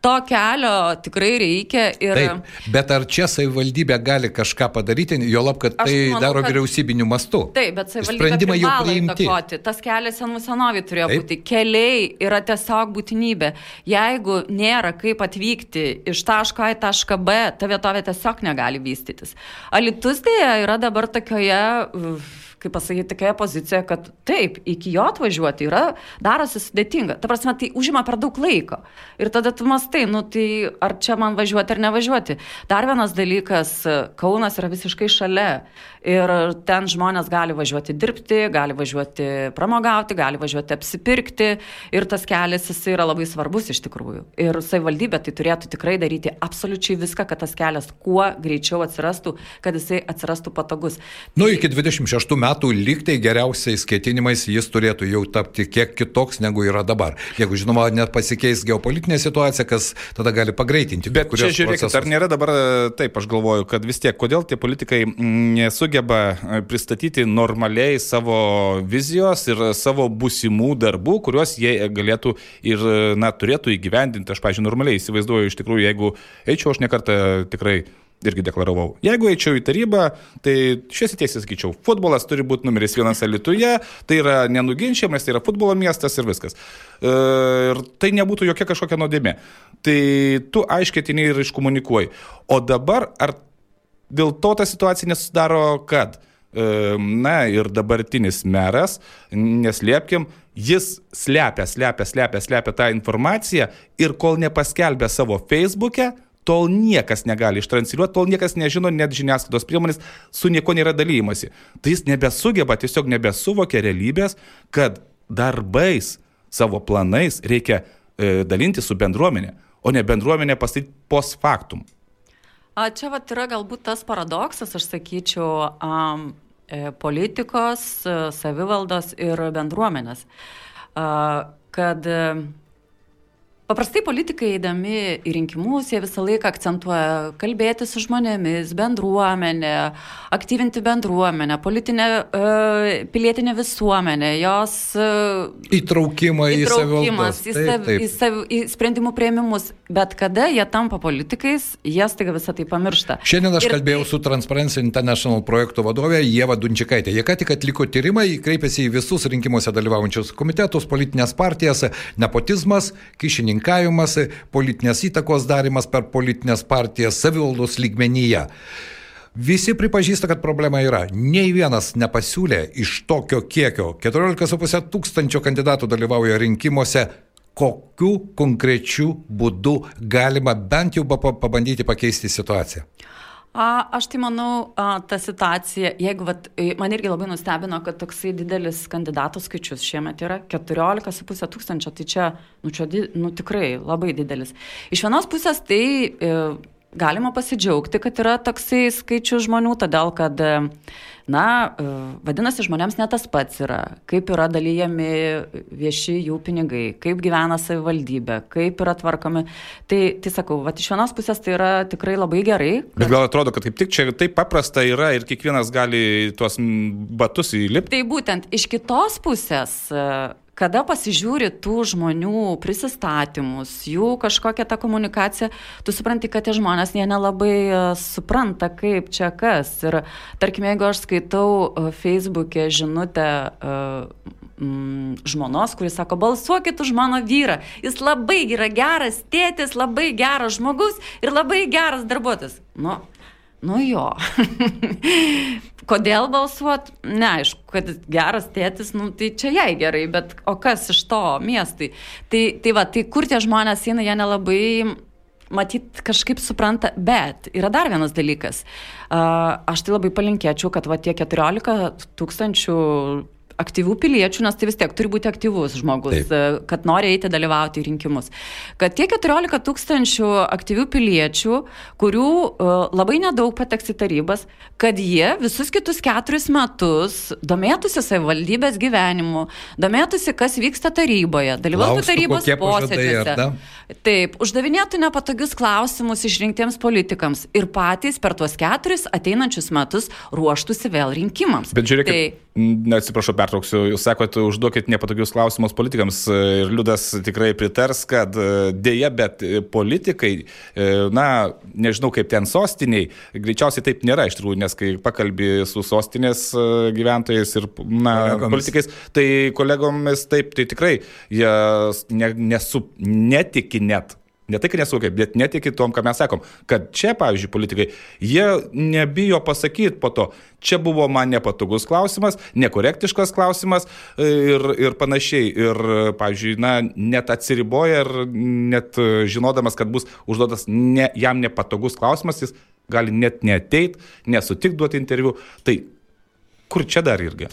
to 0.00 0.14
kelio 0.28 0.94
tikrai 1.02 1.32
reikia. 1.42 1.88
Ir... 2.02 2.18
Taip, 2.18 2.52
bet 2.72 2.92
ar 2.94 3.06
čia 3.10 3.26
savivaldybė 3.30 3.98
gali 4.04 4.30
kažką 4.34 4.70
padaryti, 4.74 5.18
jo 5.30 5.42
lab, 5.44 5.58
kad 5.62 5.76
tai 5.80 5.96
manau, 6.12 6.22
daro 6.22 6.42
kad- 6.42 6.52
vyriausybiniu 6.52 7.06
mastu? 7.08 7.42
Taip, 7.56 7.74
bet 7.80 7.94
savivaldybė 7.94 8.58
jau 8.60 8.74
priimti. 8.84 9.26
įtakoti. 9.26 9.60
Tas 9.66 9.82
kelias 9.84 10.20
senų 10.22 10.42
senovį 10.44 10.84
turėjo 10.88 11.10
Taip. 11.12 11.24
Būti. 11.24 11.40
Keliai 11.50 12.08
yra 12.28 12.40
tiesiog 12.46 12.94
būtinybė. 12.96 13.52
Jeigu 13.88 14.40
nėra 14.48 14.94
kaip 14.98 15.22
atvykti 15.26 15.86
iš 16.12 16.24
taško 16.28 16.68
A 16.68 16.72
į 16.74 16.80
tašką 16.82 17.18
B, 17.22 17.38
ta 17.58 17.70
vietovė 17.70 18.04
tiesiog 18.06 18.44
negali 18.46 18.82
vystytis. 18.82 19.34
Alitus 19.74 20.22
dėja 20.26 20.60
yra 20.64 20.78
dabar 20.80 21.10
tokioje... 21.10 21.62
uf, 21.94 22.47
kaip 22.62 22.74
pasakyti, 22.74 23.08
tokioje 23.12 23.34
pozicijoje, 23.38 23.82
kad 23.86 24.08
taip, 24.26 24.58
iki 24.68 24.92
jo 24.94 25.04
atvažiuoti 25.08 25.68
yra, 25.68 25.82
darosi 26.24 26.60
sudėtinga. 26.62 27.18
Ta 27.22 27.30
prasme, 27.30 27.54
tai 27.58 27.70
užima 27.78 28.02
per 28.06 28.18
daug 28.20 28.38
laiko. 28.42 28.80
Ir 29.20 29.30
tada 29.34 29.52
tu 29.54 29.66
mastai, 29.68 30.04
nu 30.10 30.24
tai 30.26 30.70
ar 30.82 30.96
čia 31.02 31.18
man 31.20 31.38
važiuoti 31.38 31.74
ar 31.74 31.82
nevažiuoti. 31.88 32.38
Dar 32.70 32.88
vienas 32.88 33.14
dalykas, 33.16 33.74
Kaunas 34.18 34.58
yra 34.58 34.70
visiškai 34.72 35.08
šalia. 35.12 35.48
Ir 36.08 36.30
ten 36.66 36.86
žmonės 36.90 37.28
gali 37.30 37.54
važiuoti 37.58 37.94
dirbti, 37.98 38.44
gali 38.54 38.74
važiuoti 38.78 39.50
pramogauti, 39.56 40.16
gali 40.18 40.38
važiuoti 40.40 40.76
apsipirkti. 40.76 41.48
Ir 41.94 42.06
tas 42.10 42.26
kelias 42.28 42.68
jis 42.70 42.84
yra 42.94 43.06
labai 43.08 43.26
svarbus 43.28 43.70
iš 43.74 43.82
tikrųjų. 43.86 44.24
Ir 44.40 44.60
savivaldybė 44.64 45.20
tai 45.26 45.34
turėtų 45.36 45.70
tikrai 45.74 45.98
daryti 46.00 46.32
absoliučiai 46.32 46.98
viską, 47.02 47.26
kad 47.28 47.42
tas 47.42 47.54
kelias 47.58 47.90
kuo 48.04 48.24
greičiau 48.42 48.82
atsirastų, 48.86 49.34
kad 49.64 49.76
jisai 49.78 50.00
atsirastų 50.08 50.54
patogus. 50.54 50.98
Nu, 51.38 51.50
iki 51.50 51.70
26 51.70 52.38
metų 52.38 52.47
lygtai 52.74 53.18
geriausiais 53.22 53.84
ketinimais 53.88 54.46
jis 54.48 54.68
turėtų 54.72 55.08
jau 55.10 55.22
tapti 55.32 55.66
kiek 55.68 55.94
kitoks 55.98 56.40
negu 56.40 56.64
yra 56.66 56.84
dabar. 56.86 57.16
Jeigu, 57.38 57.58
žinoma, 57.60 57.88
net 57.94 58.12
pasikeis 58.14 58.64
geopolitinė 58.68 59.18
situacija, 59.20 59.66
kas 59.68 59.92
tada 60.16 60.32
gali 60.34 60.54
pagreitinti. 60.56 61.12
Bet 61.14 61.32
čia 61.34 61.50
žiūrėkit, 61.50 61.84
procesus. 61.84 61.98
ar 61.98 62.08
nėra 62.08 62.28
dabar 62.30 62.52
e, 62.52 62.62
taip, 62.98 63.16
aš 63.20 63.28
galvoju, 63.30 63.68
kad 63.70 63.84
vis 63.88 64.00
tiek, 64.02 64.16
kodėl 64.18 64.46
tie 64.48 64.58
politikai 64.60 65.04
nesugeba 65.18 66.20
e, 66.32 66.62
pristatyti 66.68 67.26
normaliai 67.28 68.00
savo 68.02 68.38
vizijos 68.82 69.46
ir 69.50 69.62
savo 69.78 70.08
būsimų 70.08 70.74
darbų, 70.86 71.18
kuriuos 71.28 71.56
jie 71.60 71.76
galėtų 71.94 72.34
ir, 72.66 72.82
e, 72.82 73.14
na, 73.20 73.32
turėtų 73.32 73.76
įgyvendinti. 73.76 74.34
Aš, 74.34 74.42
pažiūrėjau, 74.44 74.68
normaliai 74.70 75.00
įsivaizduoju 75.00 75.52
iš 75.52 75.58
tikrųjų, 75.60 75.86
jeigu 75.86 76.12
eičiau, 76.48 76.74
aš 76.74 76.84
nekartą 76.84 77.18
tikrai 77.52 77.82
irgi 78.26 78.42
deklaravau. 78.48 78.96
Jeigu 79.04 79.28
eičiau 79.30 79.58
į 79.58 79.62
tarybą, 79.66 80.08
tai 80.42 80.56
šiesi 80.94 81.18
tiesiai 81.20 81.44
sakyčiau, 81.44 81.70
futbolas 81.86 82.26
turi 82.26 82.46
būti 82.46 82.66
numeris 82.66 82.96
vienas 82.98 83.22
Alituje, 83.22 83.76
tai 84.10 84.18
yra 84.18 84.40
nenuginčiamas, 84.50 85.26
tai 85.26 85.36
yra 85.36 85.44
futbolo 85.44 85.76
miestas 85.78 86.18
ir 86.18 86.26
viskas. 86.26 86.58
E, 86.98 87.12
Ir 87.68 87.82
tai 88.00 88.10
nebūtų 88.16 88.48
jokia 88.48 88.66
kažkokia 88.68 88.98
nuodėmė. 89.00 89.34
Tai 89.84 89.98
tu 90.54 90.64
aiškiai 90.72 91.04
atini 91.04 91.28
ir 91.30 91.42
iškomunikuoji. 91.42 92.10
O 92.50 92.60
dabar 92.64 93.10
ar 93.20 93.36
dėl 94.08 94.32
to 94.42 94.54
ta 94.58 94.66
situacija 94.68 95.10
nesusidaro, 95.10 95.62
kad 95.88 96.18
e, 96.18 96.96
Na 96.98 97.42
ir 97.52 97.68
dabartinis 97.68 98.40
meras, 98.48 98.98
neslėpkim, 99.32 100.26
jis 100.56 100.96
slepia, 101.14 101.66
slepia, 101.68 102.06
slepia, 102.08 102.40
slepia 102.42 102.72
tą 102.74 102.88
informaciją 102.94 103.68
ir 104.00 104.16
kol 104.18 104.40
nepaskelbė 104.40 105.10
savo 105.12 105.36
Facebook'e, 105.50 106.10
tol 106.48 106.70
niekas 106.72 107.26
negali 107.28 107.60
ištransliuoti, 107.60 108.14
tol 108.16 108.30
niekas 108.30 108.56
nežino, 108.56 108.88
net 108.94 109.12
žiniasklaidos 109.16 109.66
priemonės 109.68 110.00
su 110.34 110.48
nieko 110.52 110.72
nėra 110.76 110.94
dalyjimasi. 110.96 111.50
Tai 111.84 111.92
jis 111.92 112.06
nebesugeba, 112.08 112.78
tiesiog 112.80 113.10
nebesuvokia 113.12 113.82
realybės, 113.84 114.38
kad 114.74 115.02
darbais, 115.28 116.16
savo 116.48 116.80
planais 116.80 117.42
reikia 117.44 117.82
e, 117.82 118.44
dalinti 118.48 118.80
su 118.84 118.96
bendruomenė, 118.96 119.52
o 119.84 119.92
ne 119.92 120.02
bendruomenė 120.06 120.56
pastatyti 120.60 120.94
post 121.12 121.36
factum. 121.42 121.84
A, 122.78 122.88
Čia 122.94 123.10
vat 123.12 123.28
yra 123.34 123.48
galbūt 123.50 123.84
tas 123.90 124.04
paradoksas, 124.06 124.72
aš 124.78 124.86
sakyčiau, 124.88 125.50
um, 125.84 126.30
politikos, 127.02 127.84
e, 128.06 128.16
savivaldos 128.32 129.12
ir 129.20 129.44
bendruomenės. 129.52 130.24
A, 130.96 131.52
Kad 131.78 132.06
Paprastai 133.68 134.00
politikai 134.00 134.54
eidami 134.54 134.94
į 135.28 135.32
rinkimus, 135.34 135.90
jie 135.92 135.98
visą 136.00 136.22
laiką 136.24 136.48
akcentuoja 136.48 137.08
kalbėti 137.36 137.84
su 137.84 138.00
žmonėmis, 138.00 138.70
bendruomenė, 138.72 139.72
aktyvinti 140.32 140.80
bendruomenę, 140.86 141.58
politinę, 141.60 142.06
uh, 142.24 142.86
pilietinę 143.12 143.52
visuomenę, 143.58 144.30
jos 144.40 144.76
uh, 144.96 145.50
įtraukimą 145.68 146.46
į 146.54 146.62
įtraukimas, 146.62 147.42
į, 147.44 147.52
sav, 147.58 147.68
taip, 147.68 147.84
taip. 147.90 148.06
Į, 148.06 148.08
sav, 148.14 148.38
į 148.48 148.62
sprendimų 148.72 149.12
prieimimus. 149.18 149.74
Bet 149.92 150.16
kada 150.16 150.48
jie 150.48 150.64
tampa 150.72 150.96
politikais, 151.00 151.74
jie 151.84 152.08
staiga 152.08 152.32
visą 152.38 152.56
tai 152.56 152.64
pamiršta. 152.72 153.18
Šiandien 153.20 153.60
aš 153.60 153.68
Ir... 153.68 153.76
kalbėjau 153.76 154.08
su 154.08 154.22
Transparency 154.24 154.80
International 154.80 155.44
projekto 155.44 155.84
vadovė 155.84 156.22
Jėva 156.24 156.56
Dunčikaitė. 156.56 157.12
Jie 157.12 157.24
ką 157.24 157.36
tik 157.44 157.52
atliko 157.58 157.84
tyrimą, 157.84 158.24
kreipėsi 158.44 158.88
į 158.88 158.96
visus 158.96 159.28
rinkimuose 159.28 159.76
dalyvaujančius 159.76 160.32
komitetus, 160.36 160.88
politinės 160.88 161.36
partijas, 161.36 161.84
nepotizmas, 162.20 162.94
kišininkas 163.20 163.57
tarpininkavimas, 163.58 164.18
politinės 164.52 165.04
įtakos 165.04 165.46
darimas 165.46 165.86
per 165.86 166.10
politinės 166.12 166.64
partijas 166.64 167.20
savivaldos 167.20 167.78
lygmenyje. 167.78 168.46
Visi 169.36 169.74
pripažįsta, 169.74 170.26
kad 170.26 170.40
problema 170.42 170.80
yra. 170.82 171.06
Nei 171.12 171.52
vienas 171.52 171.94
nepasiūlė 171.94 172.72
iš 172.74 173.04
tokio 173.06 173.42
kiekio. 173.46 173.98
14,5 174.02 174.90
tūkstančio 174.90 175.40
kandidatų 175.40 175.86
dalyvauja 175.86 176.38
rinkimuose. 176.38 177.08
Kokiu 177.54 178.34
konkrečiu 178.38 179.16
būdu 179.28 179.84
galima 179.98 180.54
bent 180.54 180.96
jau 180.96 181.04
pabandyti 181.04 181.84
pakeisti 181.84 182.28
situaciją? 182.28 182.84
A, 183.56 183.88
aš 183.96 184.10
tai 184.12 184.20
manau, 184.20 184.74
a, 184.76 184.98
ta 185.08 185.16
situacija, 185.18 185.94
jeigu, 185.98 186.26
vat, 186.28 186.50
man 186.78 186.92
irgi 186.94 187.08
labai 187.10 187.30
nustebino, 187.30 187.80
kad 187.84 187.96
toksai 188.00 188.34
didelis 188.36 188.82
kandidatų 188.92 189.40
skaičius 189.42 189.84
šiemet 189.86 190.20
yra 190.26 190.40
14,5 190.52 191.48
tūkstančio, 191.54 191.94
tai 191.96 192.06
čia, 192.12 192.26
nu, 192.62 192.72
čia 192.74 192.86
nu, 193.16 193.32
tikrai 193.34 193.78
labai 193.80 194.12
didelis. 194.18 194.52
Iš 194.92 195.06
vienos 195.06 195.26
pusės 195.32 195.62
tai 195.64 195.82
e, 196.12 196.34
galima 196.98 197.32
pasidžiaugti, 197.34 198.00
kad 198.04 198.20
yra 198.20 198.36
toksai 198.44 198.88
skaičius 198.94 199.48
žmonių, 199.48 199.74
todėl 199.80 200.12
kad 200.20 200.44
e, 200.44 200.52
Na, 201.28 201.44
e, 201.76 201.86
vadinasi, 202.24 202.64
žmonėms 202.64 202.96
ne 202.96 203.06
tas 203.12 203.26
pats 203.28 203.60
yra, 203.60 203.82
kaip 204.08 204.30
yra 204.32 204.46
dalyjami 204.48 205.08
vieši 205.76 206.16
jų 206.16 206.38
pinigai, 206.46 206.84
kaip 207.00 207.20
gyvena 207.24 207.58
savivaldybė, 207.60 208.40
kaip 208.52 208.80
yra 208.84 208.96
tvarkomi. 208.96 209.44
Tai, 209.90 210.00
tai 210.24 210.32
sakau, 210.32 210.62
va, 210.64 210.72
iš 210.72 210.88
vienos 210.94 211.12
pusės 211.16 211.42
tai 211.44 211.54
yra 211.58 211.70
tikrai 211.90 212.16
labai 212.16 212.42
gerai. 212.48 212.72
Kad... 212.86 212.98
Bet 213.04 213.12
gal 213.12 213.28
atrodo, 213.28 213.52
kad 213.52 213.68
kaip 213.68 213.76
tik 213.76 213.92
čia 213.92 214.08
taip 214.16 214.36
paprasta 214.38 214.84
yra 214.88 215.12
ir 215.16 215.28
kiekvienas 215.28 215.72
gali 215.74 216.32
tuos 216.38 216.56
batus 216.58 217.52
įlipti. 217.58 217.92
Tai 217.98 218.04
būtent 218.08 218.48
iš 218.56 218.68
kitos 218.72 219.20
pusės 219.24 219.78
kada 220.58 220.82
pasižiūri 220.86 221.50
tų 221.62 221.84
žmonių 221.92 222.56
prisistatymus, 222.62 223.72
jų 223.88 224.16
kažkokią 224.22 224.66
tą 224.68 224.78
komunikaciją, 224.80 225.50
tu 225.86 225.94
supranti, 225.94 226.30
kad 226.32 226.46
tie 226.46 226.56
žmonės 226.56 226.96
jie 226.96 227.06
nelabai 227.08 227.54
e, 227.68 227.82
supranta, 228.00 228.70
kaip 228.72 229.12
čia 229.14 229.30
kas. 229.30 229.76
Ir 229.86 230.02
tarkim, 230.42 230.66
jeigu 230.68 230.88
aš 230.90 231.04
skaitau 231.04 231.48
e, 231.68 231.88
Facebook'e 232.02 232.68
žinutę 232.74 233.28
mm, 234.58 235.20
žmonos, 235.28 235.76
kuris 235.78 235.98
sako, 235.98 236.18
balsuokit 236.20 236.80
už 236.82 236.92
mano 236.96 237.22
vyrą, 237.22 237.60
jis 237.84 238.00
labai 238.02 238.42
yra 238.48 238.70
geras 238.72 239.22
tėtis, 239.30 239.76
labai 239.78 240.10
geras 240.18 240.58
žmogus 240.58 240.98
ir 241.22 241.34
labai 241.34 241.66
geras 241.70 242.06
darbuotojas. 242.08 242.58
Nu, 242.78 242.98
nu 243.66 243.80
jo. 243.82 244.06
Kodėl 245.88 246.28
balsuot? 246.28 246.90
Neaišku, 247.08 247.62
kad 247.72 247.90
geras 248.12 248.50
tėtis, 248.52 248.92
nu, 248.96 249.08
tai 249.16 249.30
čia 249.40 249.54
jai 249.54 249.70
gerai, 249.80 250.04
bet 250.12 250.34
o 250.48 250.58
kas 250.60 250.90
iš 250.92 251.06
to 251.08 251.22
miestai? 251.40 251.92
Tai, 252.28 252.42
tai 252.64 252.74
va, 252.76 252.84
tai 252.84 253.06
kur 253.08 253.28
tie 253.28 253.40
žmonės 253.40 253.86
eina, 253.88 254.04
jie 254.04 254.16
nelabai 254.18 254.62
matyt, 255.54 256.02
kažkaip 256.04 256.40
supranta, 256.42 256.92
bet 256.96 257.48
yra 257.56 257.70
dar 257.72 257.88
vienas 257.88 258.12
dalykas. 258.16 258.62
Aš 259.08 259.84
tai 259.84 259.96
labai 259.96 260.12
palinkėčiau, 260.12 260.68
kad 260.74 260.88
va 260.90 261.00
tie 261.00 261.16
14 261.16 262.08
tūkstančių 262.20 262.78
aktyvių 263.58 263.96
piliečių, 264.02 264.44
nes 264.46 264.58
tai 264.58 264.68
vis 264.70 264.78
tiek 264.78 264.92
turi 264.96 265.10
būti 265.12 265.30
aktyvus 265.30 265.76
žmogus, 265.80 266.14
Taip. 266.20 266.32
E, 266.34 266.60
kad 266.70 266.86
nori 266.88 267.12
eiti 267.12 267.30
dalyvauti 267.32 267.82
į 267.82 267.88
rinkimus. 267.88 268.30
Kad 268.80 268.94
tie 268.98 269.08
14 269.10 269.60
tūkstančių 269.66 270.30
aktyvių 270.46 270.86
piliečių, 270.92 271.60
kurių 271.98 272.28
uh, 272.28 272.72
labai 272.94 273.18
nedaug 273.22 273.54
pateks 273.58 273.90
į 273.92 273.96
tarybas, 273.98 274.44
kad 274.78 274.98
jie 275.02 275.32
visus 275.42 275.72
kitus 275.74 275.98
keturis 276.04 276.46
metus 276.54 277.18
domėtųsi 277.42 278.02
savivaldybės 278.04 278.78
gyvenimu, 278.80 279.48
domėtųsi, 279.80 280.34
kas 280.38 280.58
vyksta 280.62 280.92
taryboje, 280.94 281.58
dalyvautų 281.62 282.06
tarybos 282.06 282.46
posėdžiuose. 282.62 283.50
Taip, 284.04 284.36
uždavinėtų 284.44 285.00
nepatogius 285.00 285.54
klausimus 285.56 286.22
išrinktiems 286.28 286.76
politikams 286.80 287.46
ir 287.56 287.66
patys 287.72 288.20
per 288.20 288.36
tuos 288.36 288.54
keturis 288.60 289.06
ateinančius 289.16 289.70
metus 289.72 290.10
ruoštųsi 290.36 290.90
vėl 290.92 291.14
rinkimams. 291.16 291.72
Bet 291.76 291.88
žiūrėkit, 291.88 292.12
tai, 292.12 292.58
neatsiprašau, 292.92 293.34
pertrauksiu, 293.48 293.86
jūs 293.92 294.04
sakote, 294.04 294.42
užduokit 294.44 294.90
nepatogius 294.92 295.32
klausimus 295.32 295.74
politikams 295.76 296.20
ir 296.28 296.72
Liudas 296.72 297.08
tikrai 297.24 297.54
pritars, 297.58 298.04
kad 298.08 298.36
e, 298.36 298.70
dėja, 298.76 299.10
bet 299.14 299.42
politikai, 299.72 300.32
e, 300.44 300.88
na, 301.14 301.26
nežinau 301.72 302.12
kaip 302.14 302.28
ten 302.30 302.48
sostiniai, 302.48 303.08
greičiausiai 303.32 303.86
taip 303.86 304.04
nėra 304.08 304.28
iš 304.28 304.38
tikrųjų, 304.38 304.60
nes 304.60 304.76
kai 304.78 304.92
pakalbi 305.02 305.64
su 305.68 305.84
sostinės 305.86 306.48
e, 306.52 306.68
gyventojais 306.98 307.56
ir, 307.60 307.68
na, 307.88 308.14
kolegomis. 308.20 308.54
politikais, 308.56 308.92
tai 309.16 309.26
kolegomis 309.56 310.28
taip, 310.30 310.52
tai 310.58 310.68
tikrai 310.68 310.94
jie 311.32 311.52
ne, 312.12 312.32
nesu, 312.52 312.84
netiki 313.00 313.80
net. 313.84 314.17
Ne 314.48 314.56
tai, 314.56 314.70
kad 314.72 314.80
nesuvokia, 314.80 315.10
bet 315.12 315.34
netiki 315.36 315.74
tom, 315.76 315.92
ką 315.92 316.00
mes 316.06 316.16
sakom. 316.16 316.40
Kad 316.70 316.86
čia, 316.96 317.12
pavyzdžiui, 317.20 317.50
politikai, 317.52 317.86
jie 318.24 318.46
nebijo 318.72 319.42
pasakyti 319.44 319.98
po 320.00 320.08
to, 320.16 320.30
čia 320.64 320.78
buvo 320.80 321.04
man 321.12 321.28
nepatogus 321.28 321.84
klausimas, 321.88 322.38
nekorektiškas 322.56 323.34
klausimas 323.36 323.84
ir, 324.16 324.64
ir 324.80 324.96
panašiai. 324.96 325.52
Ir, 325.52 325.82
pavyzdžiui, 326.16 326.56
na, 326.64 326.78
net 326.96 327.28
atsiriboja 327.34 328.00
ir 328.06 328.12
net 328.72 328.96
žinodamas, 329.28 329.76
kad 329.76 329.92
bus 329.92 330.08
užduotas 330.24 330.64
ne, 330.72 331.10
jam 331.12 331.44
nepatogus 331.44 332.00
klausimas, 332.00 332.40
jis 332.40 332.56
gali 332.88 333.12
net 333.12 333.44
neateit, 333.44 334.00
nesutik 334.24 334.80
duoti 334.80 334.96
interviu. 334.96 335.36
Tai 335.60 335.76
kur 336.72 336.88
čia 336.88 337.04
dar 337.04 337.20
irgi? 337.20 337.52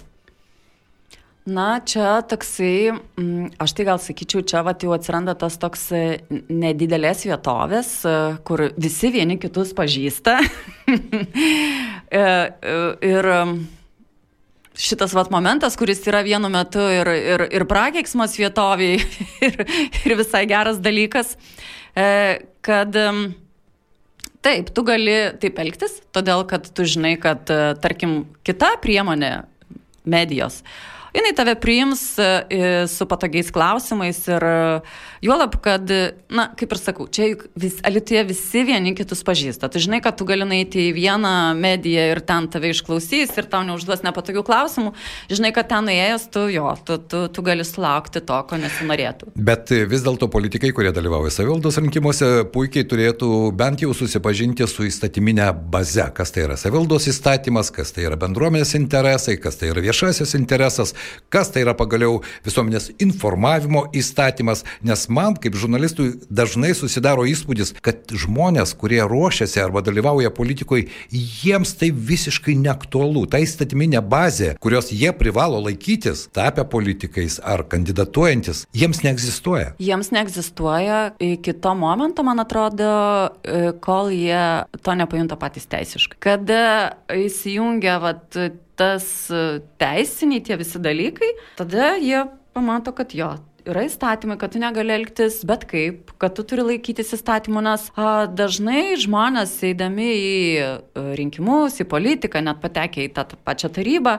Na, 1.45 1.77
čia 1.85 2.23
toksai, 2.25 2.89
mm, 3.21 3.51
aš 3.61 3.73
tai 3.77 3.83
gal 3.85 3.99
sakyčiau, 4.01 4.41
čia 4.41 4.63
vat, 4.65 4.81
jau 4.81 4.95
atsiranda 4.95 5.35
tas 5.37 5.59
toks 5.61 5.83
e, 5.93 5.99
nedidelės 6.49 7.21
vietovės, 7.27 7.89
e, 8.01 8.13
kur 8.47 8.63
visi 8.81 9.11
vieni 9.13 9.37
kitus 9.41 9.75
pažįsta. 9.77 10.39
E, 12.15 12.21
ir 13.03 13.25
šitas 14.77 15.15
vat 15.17 15.31
momentas, 15.33 15.73
kuris 15.75 16.03
yra 16.07 16.21
vienu 16.23 16.47
metu 16.53 16.79
ir, 16.93 17.09
ir, 17.09 17.43
ir 17.57 17.65
prakeiksmas 17.67 18.37
vietoviai, 18.39 19.01
ir, 19.47 19.57
ir 20.05 20.15
visai 20.15 20.45
geras 20.47 20.79
dalykas, 20.85 21.33
kad 22.63 22.99
taip, 24.45 24.71
tu 24.71 24.85
gali 24.87 25.17
taip 25.41 25.59
elgtis, 25.65 25.97
todėl 26.15 26.45
kad 26.47 26.69
tu 26.71 26.87
žinai, 26.87 27.17
kad, 27.19 27.51
tarkim, 27.83 28.21
kita 28.47 28.75
priemonė 28.85 29.33
medijos, 30.05 30.61
uh, 30.61 30.94
jinai 31.15 31.33
tave 31.37 31.55
priims 31.59 32.03
e, 32.19 32.85
su 32.91 33.07
patogiais 33.09 33.51
klausimais 33.53 34.19
ir 34.27 34.43
e, 34.43 34.55
juolab, 35.25 35.57
kad, 35.63 35.89
na, 36.29 36.47
kaip 36.57 36.75
ir 36.75 36.81
sakau, 36.81 37.07
čia 37.07 37.31
juk 37.31 37.47
vis, 37.59 37.79
Alituje 37.85 38.23
visi 38.25 38.63
vieni 38.65 38.95
kitus 38.97 39.21
pažįsta. 39.25 39.69
Tu 39.71 39.83
žinai, 39.85 40.01
kad 40.03 40.17
tu 40.17 40.25
gali 40.27 40.45
nueiti 40.47 40.87
į 40.89 40.95
vieną 40.97 41.33
mediją 41.59 42.05
ir 42.11 42.21
ten 42.25 42.47
tave 42.51 42.71
išklausys 42.73 43.33
ir 43.37 43.47
tau 43.51 43.61
neužduos 43.67 44.01
nepatogių 44.05 44.43
klausimų. 44.47 44.93
Žinai, 45.31 45.51
kad 45.55 45.69
ten 45.69 45.85
nuėjęs 45.89 46.27
tu 46.33 46.45
jo, 46.53 46.71
tu, 46.87 46.97
tu, 46.97 47.25
tu 47.31 47.45
gali 47.45 47.65
sulaukti 47.67 48.23
to, 48.25 48.39
ko 48.49 48.59
nesinorėtų. 48.61 49.31
Bet 49.35 49.71
vis 49.91 50.05
dėlto 50.05 50.29
politikai, 50.33 50.73
kurie 50.75 50.93
dalyvauja 50.95 51.33
savivaldos 51.33 51.79
rinkimuose, 51.81 52.31
puikiai 52.53 52.87
turėtų 52.89 53.29
bent 53.57 53.85
jau 53.85 53.93
susipažinti 53.97 54.67
su 54.69 54.87
įstatyminė 54.89 55.51
baze, 55.71 56.07
kas 56.15 56.33
tai 56.35 56.47
yra 56.47 56.57
savivaldos 56.59 57.09
įstatymas, 57.11 57.71
kas 57.75 57.93
tai 57.95 58.07
yra 58.09 58.19
bendruomenės 58.19 58.75
interesai, 58.79 59.37
kas 59.41 59.59
tai 59.61 59.71
yra 59.73 59.83
viešasis 59.85 60.35
interesas, 60.39 60.95
kas 61.33 61.51
tai 61.51 61.65
yra 61.65 61.75
pagaliau 61.77 62.21
visuomenės 62.45 62.91
informavimo 63.03 63.85
įstatymas, 63.95 64.63
nes 64.85 65.05
man 65.11 65.35
kaip 65.41 65.57
žurnalistui 65.59 66.13
dažnai 66.29 66.73
susidaro 66.77 67.25
įspūdis, 67.27 67.75
kad 67.85 68.13
žmonės, 68.15 68.75
kurie 68.79 69.01
ruošiasi 69.03 69.61
arba 69.63 69.83
dalyvauja 69.85 70.31
politikoje, 70.35 70.87
jiems 71.11 71.75
tai 71.79 71.91
visiškai 71.91 72.55
neaktualu. 72.61 73.25
Ta 73.31 73.41
įstatyminė 73.43 74.01
bazė, 74.05 74.53
kurios 74.63 74.91
jie 74.93 75.11
privalo 75.17 75.59
laikytis, 75.65 76.27
tapę 76.35 76.65
politikais 76.71 77.39
ar 77.43 77.65
kandidatuojantis, 77.71 78.65
jiems 78.75 79.03
neegzistuoja. 79.05 79.73
Jiems 79.81 80.11
neegzistuoja 80.15 81.01
iki 81.19 81.55
to 81.59 81.75
momento, 81.77 82.23
man 82.23 82.43
atrodo, 82.43 82.91
kol 83.83 84.11
jie 84.13 84.43
to 84.85 84.95
nepajunta 84.97 85.39
patys 85.39 85.67
teisiškai. 85.71 86.19
Kada 86.23 86.61
įsijungia 87.11 87.99
vat, 88.03 88.39
tas 88.79 89.05
e, 89.31 89.43
teisiniai 89.81 90.43
tie 90.45 90.57
visi 90.59 90.81
dalykai, 90.81 91.31
tada 91.59 91.95
jie 92.01 92.25
pamato, 92.55 92.93
kad 92.95 93.13
jo, 93.15 93.31
yra 93.65 93.85
įstatymai, 93.87 94.37
kad 94.39 94.53
tu 94.53 94.61
negali 94.61 94.93
elgtis 94.95 95.41
bet 95.47 95.65
kaip, 95.69 96.13
kad 96.21 96.35
tu 96.37 96.45
turi 96.47 96.65
laikytis 96.69 97.15
įstatymų, 97.17 97.63
nes 97.65 97.87
a, 97.95 98.25
dažnai 98.31 98.95
žmonės 99.01 99.57
eidami 99.71 100.09
į 100.15 100.33
a, 100.61 100.73
rinkimus, 101.19 101.79
į 101.81 101.87
politiką, 101.91 102.43
net 102.45 102.61
patekę 102.63 103.07
į 103.07 103.13
tą, 103.15 103.25
tą 103.31 103.39
pačią 103.47 103.71
tarybą, 103.75 104.17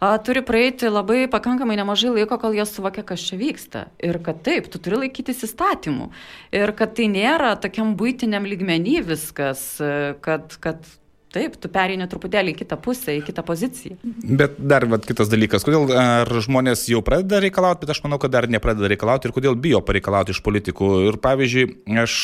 a, 0.00 0.12
turi 0.26 0.42
praeiti 0.46 0.90
labai 0.90 1.26
pakankamai 1.30 1.78
nemažai 1.80 2.14
laiko, 2.16 2.40
kol 2.42 2.56
jie 2.56 2.66
suvokia, 2.68 3.04
kas 3.06 3.24
čia 3.28 3.38
vyksta. 3.40 3.84
Ir 4.02 4.20
kad 4.26 4.42
taip, 4.46 4.70
tu 4.72 4.82
turi 4.82 5.04
laikytis 5.04 5.44
įstatymų. 5.46 6.10
Ir 6.56 6.74
kad 6.76 6.96
tai 6.98 7.10
nėra 7.12 7.54
tokiam 7.62 7.94
būtiniam 8.00 8.48
lygmenį 8.48 9.04
viskas, 9.12 9.68
kad, 10.24 10.56
kad 10.64 10.88
Taip, 11.30 11.54
tu 11.62 11.68
pereini 11.70 12.08
truputėlį 12.10 12.56
į 12.56 12.58
kitą 12.64 12.74
pusę, 12.82 13.12
į 13.14 13.20
kitą 13.22 13.44
poziciją. 13.46 13.94
Bet 14.26 14.56
dar 14.58 14.82
vat, 14.90 15.04
kitas 15.06 15.28
dalykas, 15.30 15.62
kodėl 15.62 15.92
ar 15.94 16.26
žmonės 16.42 16.88
jau 16.90 17.04
pradeda 17.06 17.38
reikalauti, 17.44 17.84
bet 17.84 17.92
aš 17.94 18.00
manau, 18.02 18.18
kad 18.18 18.32
dar 18.34 18.48
nepradeda 18.50 18.90
reikalauti 18.90 19.28
ir 19.28 19.34
kodėl 19.36 19.54
bijo 19.54 19.78
pareikalauti 19.86 20.34
iš 20.34 20.40
politikų. 20.42 20.88
Ir 21.06 21.18
pavyzdžiui, 21.22 21.66
aš 22.02 22.16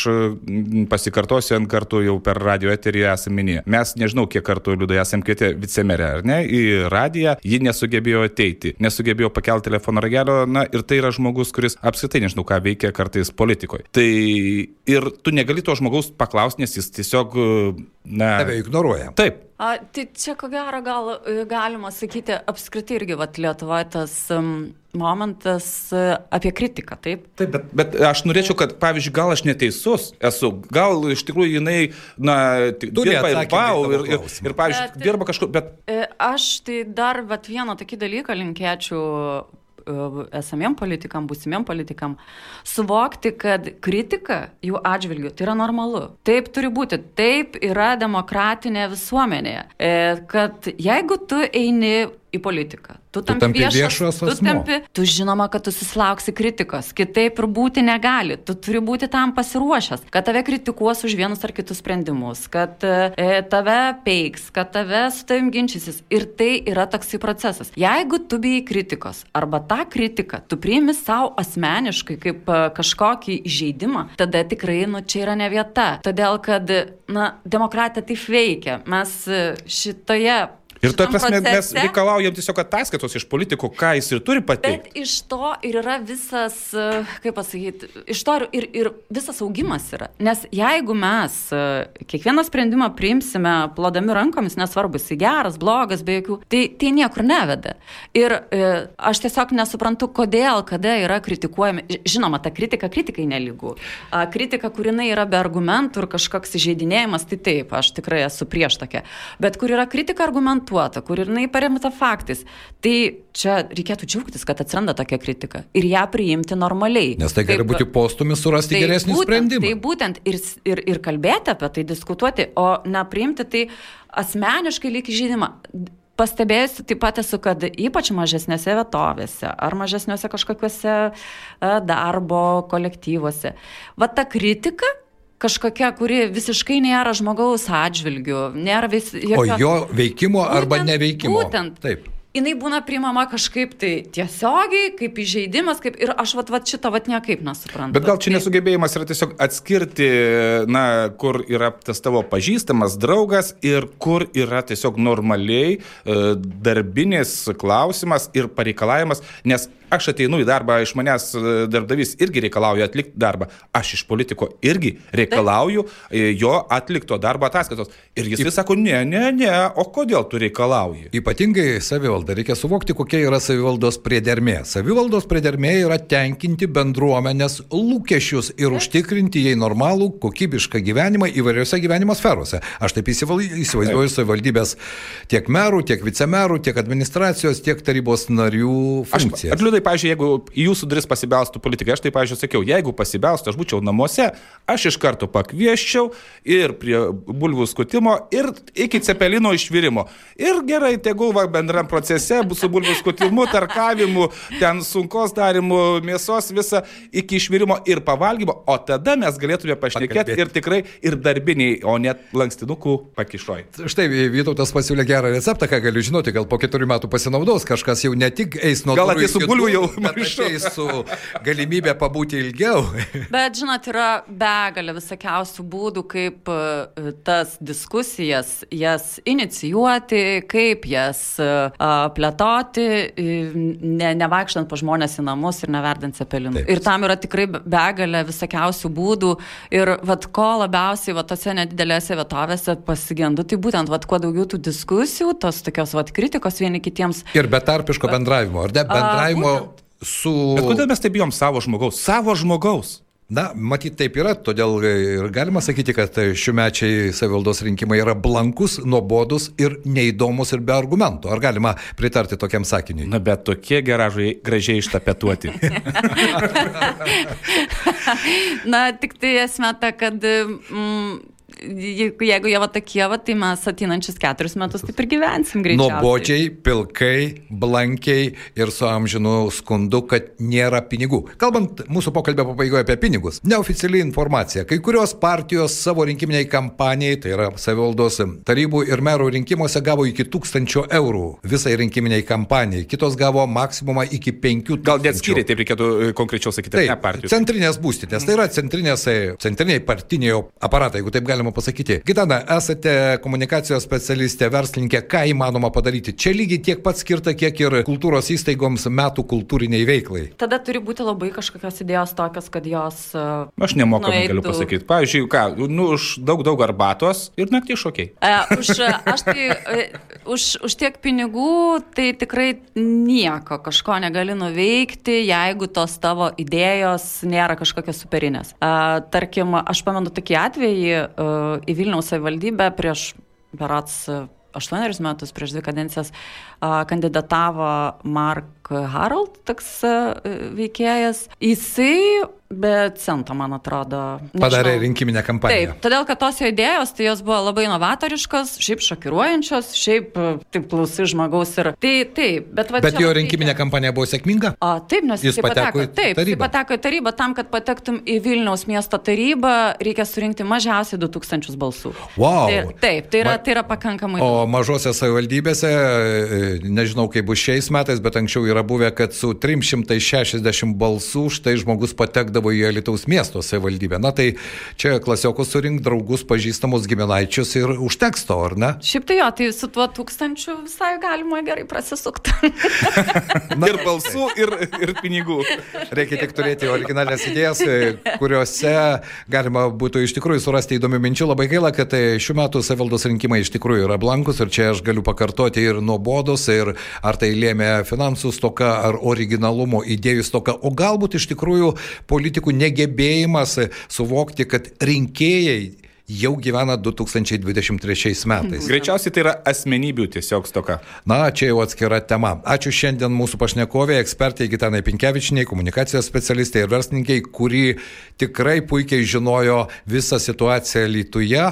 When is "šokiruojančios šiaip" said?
348.86-350.18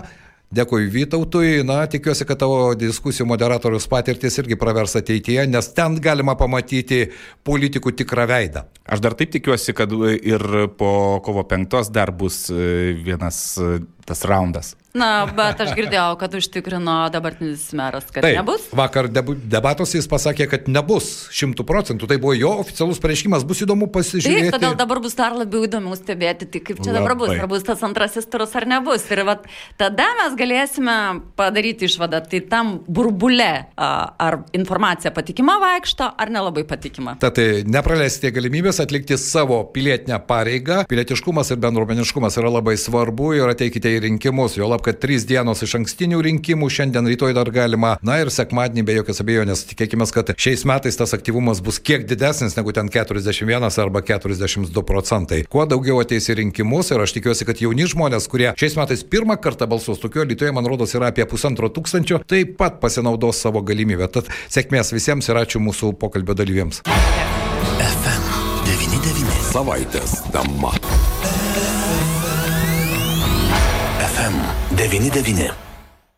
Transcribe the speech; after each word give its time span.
Dėkui 0.54 0.86
Vytautui, 0.92 1.64
na, 1.66 1.80
tikiuosi, 1.90 2.26
kad 2.28 2.38
tavo 2.38 2.74
diskusijų 2.78 3.26
moderatorius 3.26 3.88
patirtis 3.90 4.38
irgi 4.38 4.58
pravers 4.60 4.94
ateityje, 5.00 5.48
nes 5.50 5.70
ten 5.74 5.96
galima 6.02 6.36
pamatyti 6.38 7.00
politikų 7.46 7.94
tikrą 7.98 8.26
veidą. 8.30 8.62
Aš 8.86 9.02
dar 9.02 9.16
taip 9.18 9.32
tikiuosi, 9.34 9.74
kad 9.74 9.90
ir 10.14 10.44
po 10.78 10.92
kovo 11.26 11.42
penktos 11.50 11.90
dar 11.90 12.12
bus 12.14 12.44
e, 12.52 12.92
vienas 13.02 13.40
e, 13.58 13.80
tas 14.08 14.24
raundas. 14.28 14.74
Na, 14.94 15.24
bet 15.26 15.58
aš 15.58 15.72
girdėjau, 15.74 16.14
kad 16.20 16.34
užtikrino 16.38 16.92
dabartinis 17.10 17.64
meras, 17.74 18.04
kad 18.14 18.22
Taip, 18.22 18.36
nebus. 18.38 18.68
Vakar 18.78 19.08
debatos 19.10 19.90
jis 19.96 20.06
pasakė, 20.06 20.46
kad 20.52 20.68
nebus 20.70 21.26
šimtų 21.34 21.64
procentų. 21.66 22.06
Tai 22.12 22.18
buvo 22.22 22.36
jo 22.38 22.52
oficialus 22.62 23.00
pareiškimas, 23.02 23.42
bus 23.42 23.64
įdomu 23.66 23.88
pasižiūrėti. 23.90 24.52
Taip, 24.52 24.54
todėl 24.54 24.76
dabar 24.78 25.00
bus 25.02 25.16
dar 25.18 25.34
labiau 25.34 25.66
įdomu 25.66 25.98
stebėti, 25.98 26.46
tai 26.46 26.62
kaip 26.62 26.78
čia 26.78 26.92
Labai. 26.92 27.00
dabar 27.00 27.16
bus, 27.18 27.32
ar 27.34 27.48
bus 27.50 27.66
tas 27.66 27.82
antrasis 27.82 28.30
turas 28.30 28.54
ar 28.54 28.68
nebus. 28.70 29.08
Ir 29.10 29.24
vat, 29.26 29.48
tada 29.82 30.06
mes 30.20 30.36
galėsime 30.38 30.96
padaryti 31.34 31.90
išvadą, 31.90 32.22
tai 32.30 32.44
tam 32.54 32.76
burbule, 32.86 33.50
ar 33.74 34.38
informacija 34.54 35.10
patikima 35.10 35.58
vaikšto, 35.58 36.12
ar 36.14 36.30
nelabai 36.30 36.62
patikima. 36.70 37.16
Tad 37.18 37.34
tai 37.40 37.48
nepraleiskite 37.66 38.30
galimybės 38.38 38.78
atlikti 38.86 39.18
savo 39.18 39.58
pilietinę 39.74 40.22
pareigą. 40.30 40.84
Pilietiškumas 40.86 41.50
ir 41.50 41.58
bendruomeniškumas 41.66 42.38
yra 42.38 42.54
labai 42.60 42.78
svarbu 42.78 43.34
ir 43.40 43.50
ateikite 43.50 43.93
į 43.94 44.02
rinkimus. 44.08 44.56
Jo 44.58 44.68
lab, 44.70 44.82
kad 44.84 44.98
trys 45.02 45.26
dienos 45.28 45.62
iš 45.64 45.76
ankstinių 45.80 46.20
rinkimų, 46.26 46.68
šiandien 46.72 47.08
rytoj 47.12 47.34
dar 47.36 47.50
galima, 47.54 47.94
na 48.04 48.18
ir 48.22 48.30
sekmadienį 48.34 48.84
be 48.86 48.98
jokios 48.98 49.22
abejonės, 49.24 49.64
tikėkime, 49.70 50.06
kad 50.14 50.34
šiais 50.38 50.64
metais 50.68 50.98
tas 51.00 51.14
aktyvumas 51.16 51.62
bus 51.64 51.80
kiek 51.82 52.06
didesnis 52.10 52.56
negu 52.58 52.74
ten 52.76 52.90
41 52.92 53.68
arba 53.82 54.02
42 54.04 54.84
procentai. 54.86 55.42
Kuo 55.50 55.66
daugiau 55.68 56.00
ateis 56.02 56.28
į 56.30 56.38
rinkimus 56.42 56.92
ir 56.92 57.04
aš 57.04 57.16
tikiuosi, 57.18 57.46
kad 57.48 57.62
jauni 57.62 57.88
žmonės, 57.90 58.28
kurie 58.30 58.50
šiais 58.60 58.78
metais 58.80 59.04
pirmą 59.06 59.38
kartą 59.42 59.68
balsuos, 59.70 60.02
tokio 60.02 60.24
Lietuvoje, 60.24 60.54
man 60.56 60.68
rodos, 60.70 60.94
yra 60.96 61.12
apie 61.12 61.26
pusantro 61.30 61.70
tūkstančio, 61.72 62.22
taip 62.28 62.56
pat 62.60 62.80
pasinaudos 62.82 63.42
savo 63.44 63.64
galimybę. 63.66 64.10
Tad 64.14 64.30
sėkmės 64.52 64.94
visiems 64.94 65.30
ir 65.30 65.40
ačiū 65.44 65.62
mūsų 65.64 65.94
pokalbio 66.00 66.36
dalyviams. 66.38 66.82
FM99 67.84 69.40
savaitės 69.52 70.20
tema. 70.34 70.74
99. 74.76 75.73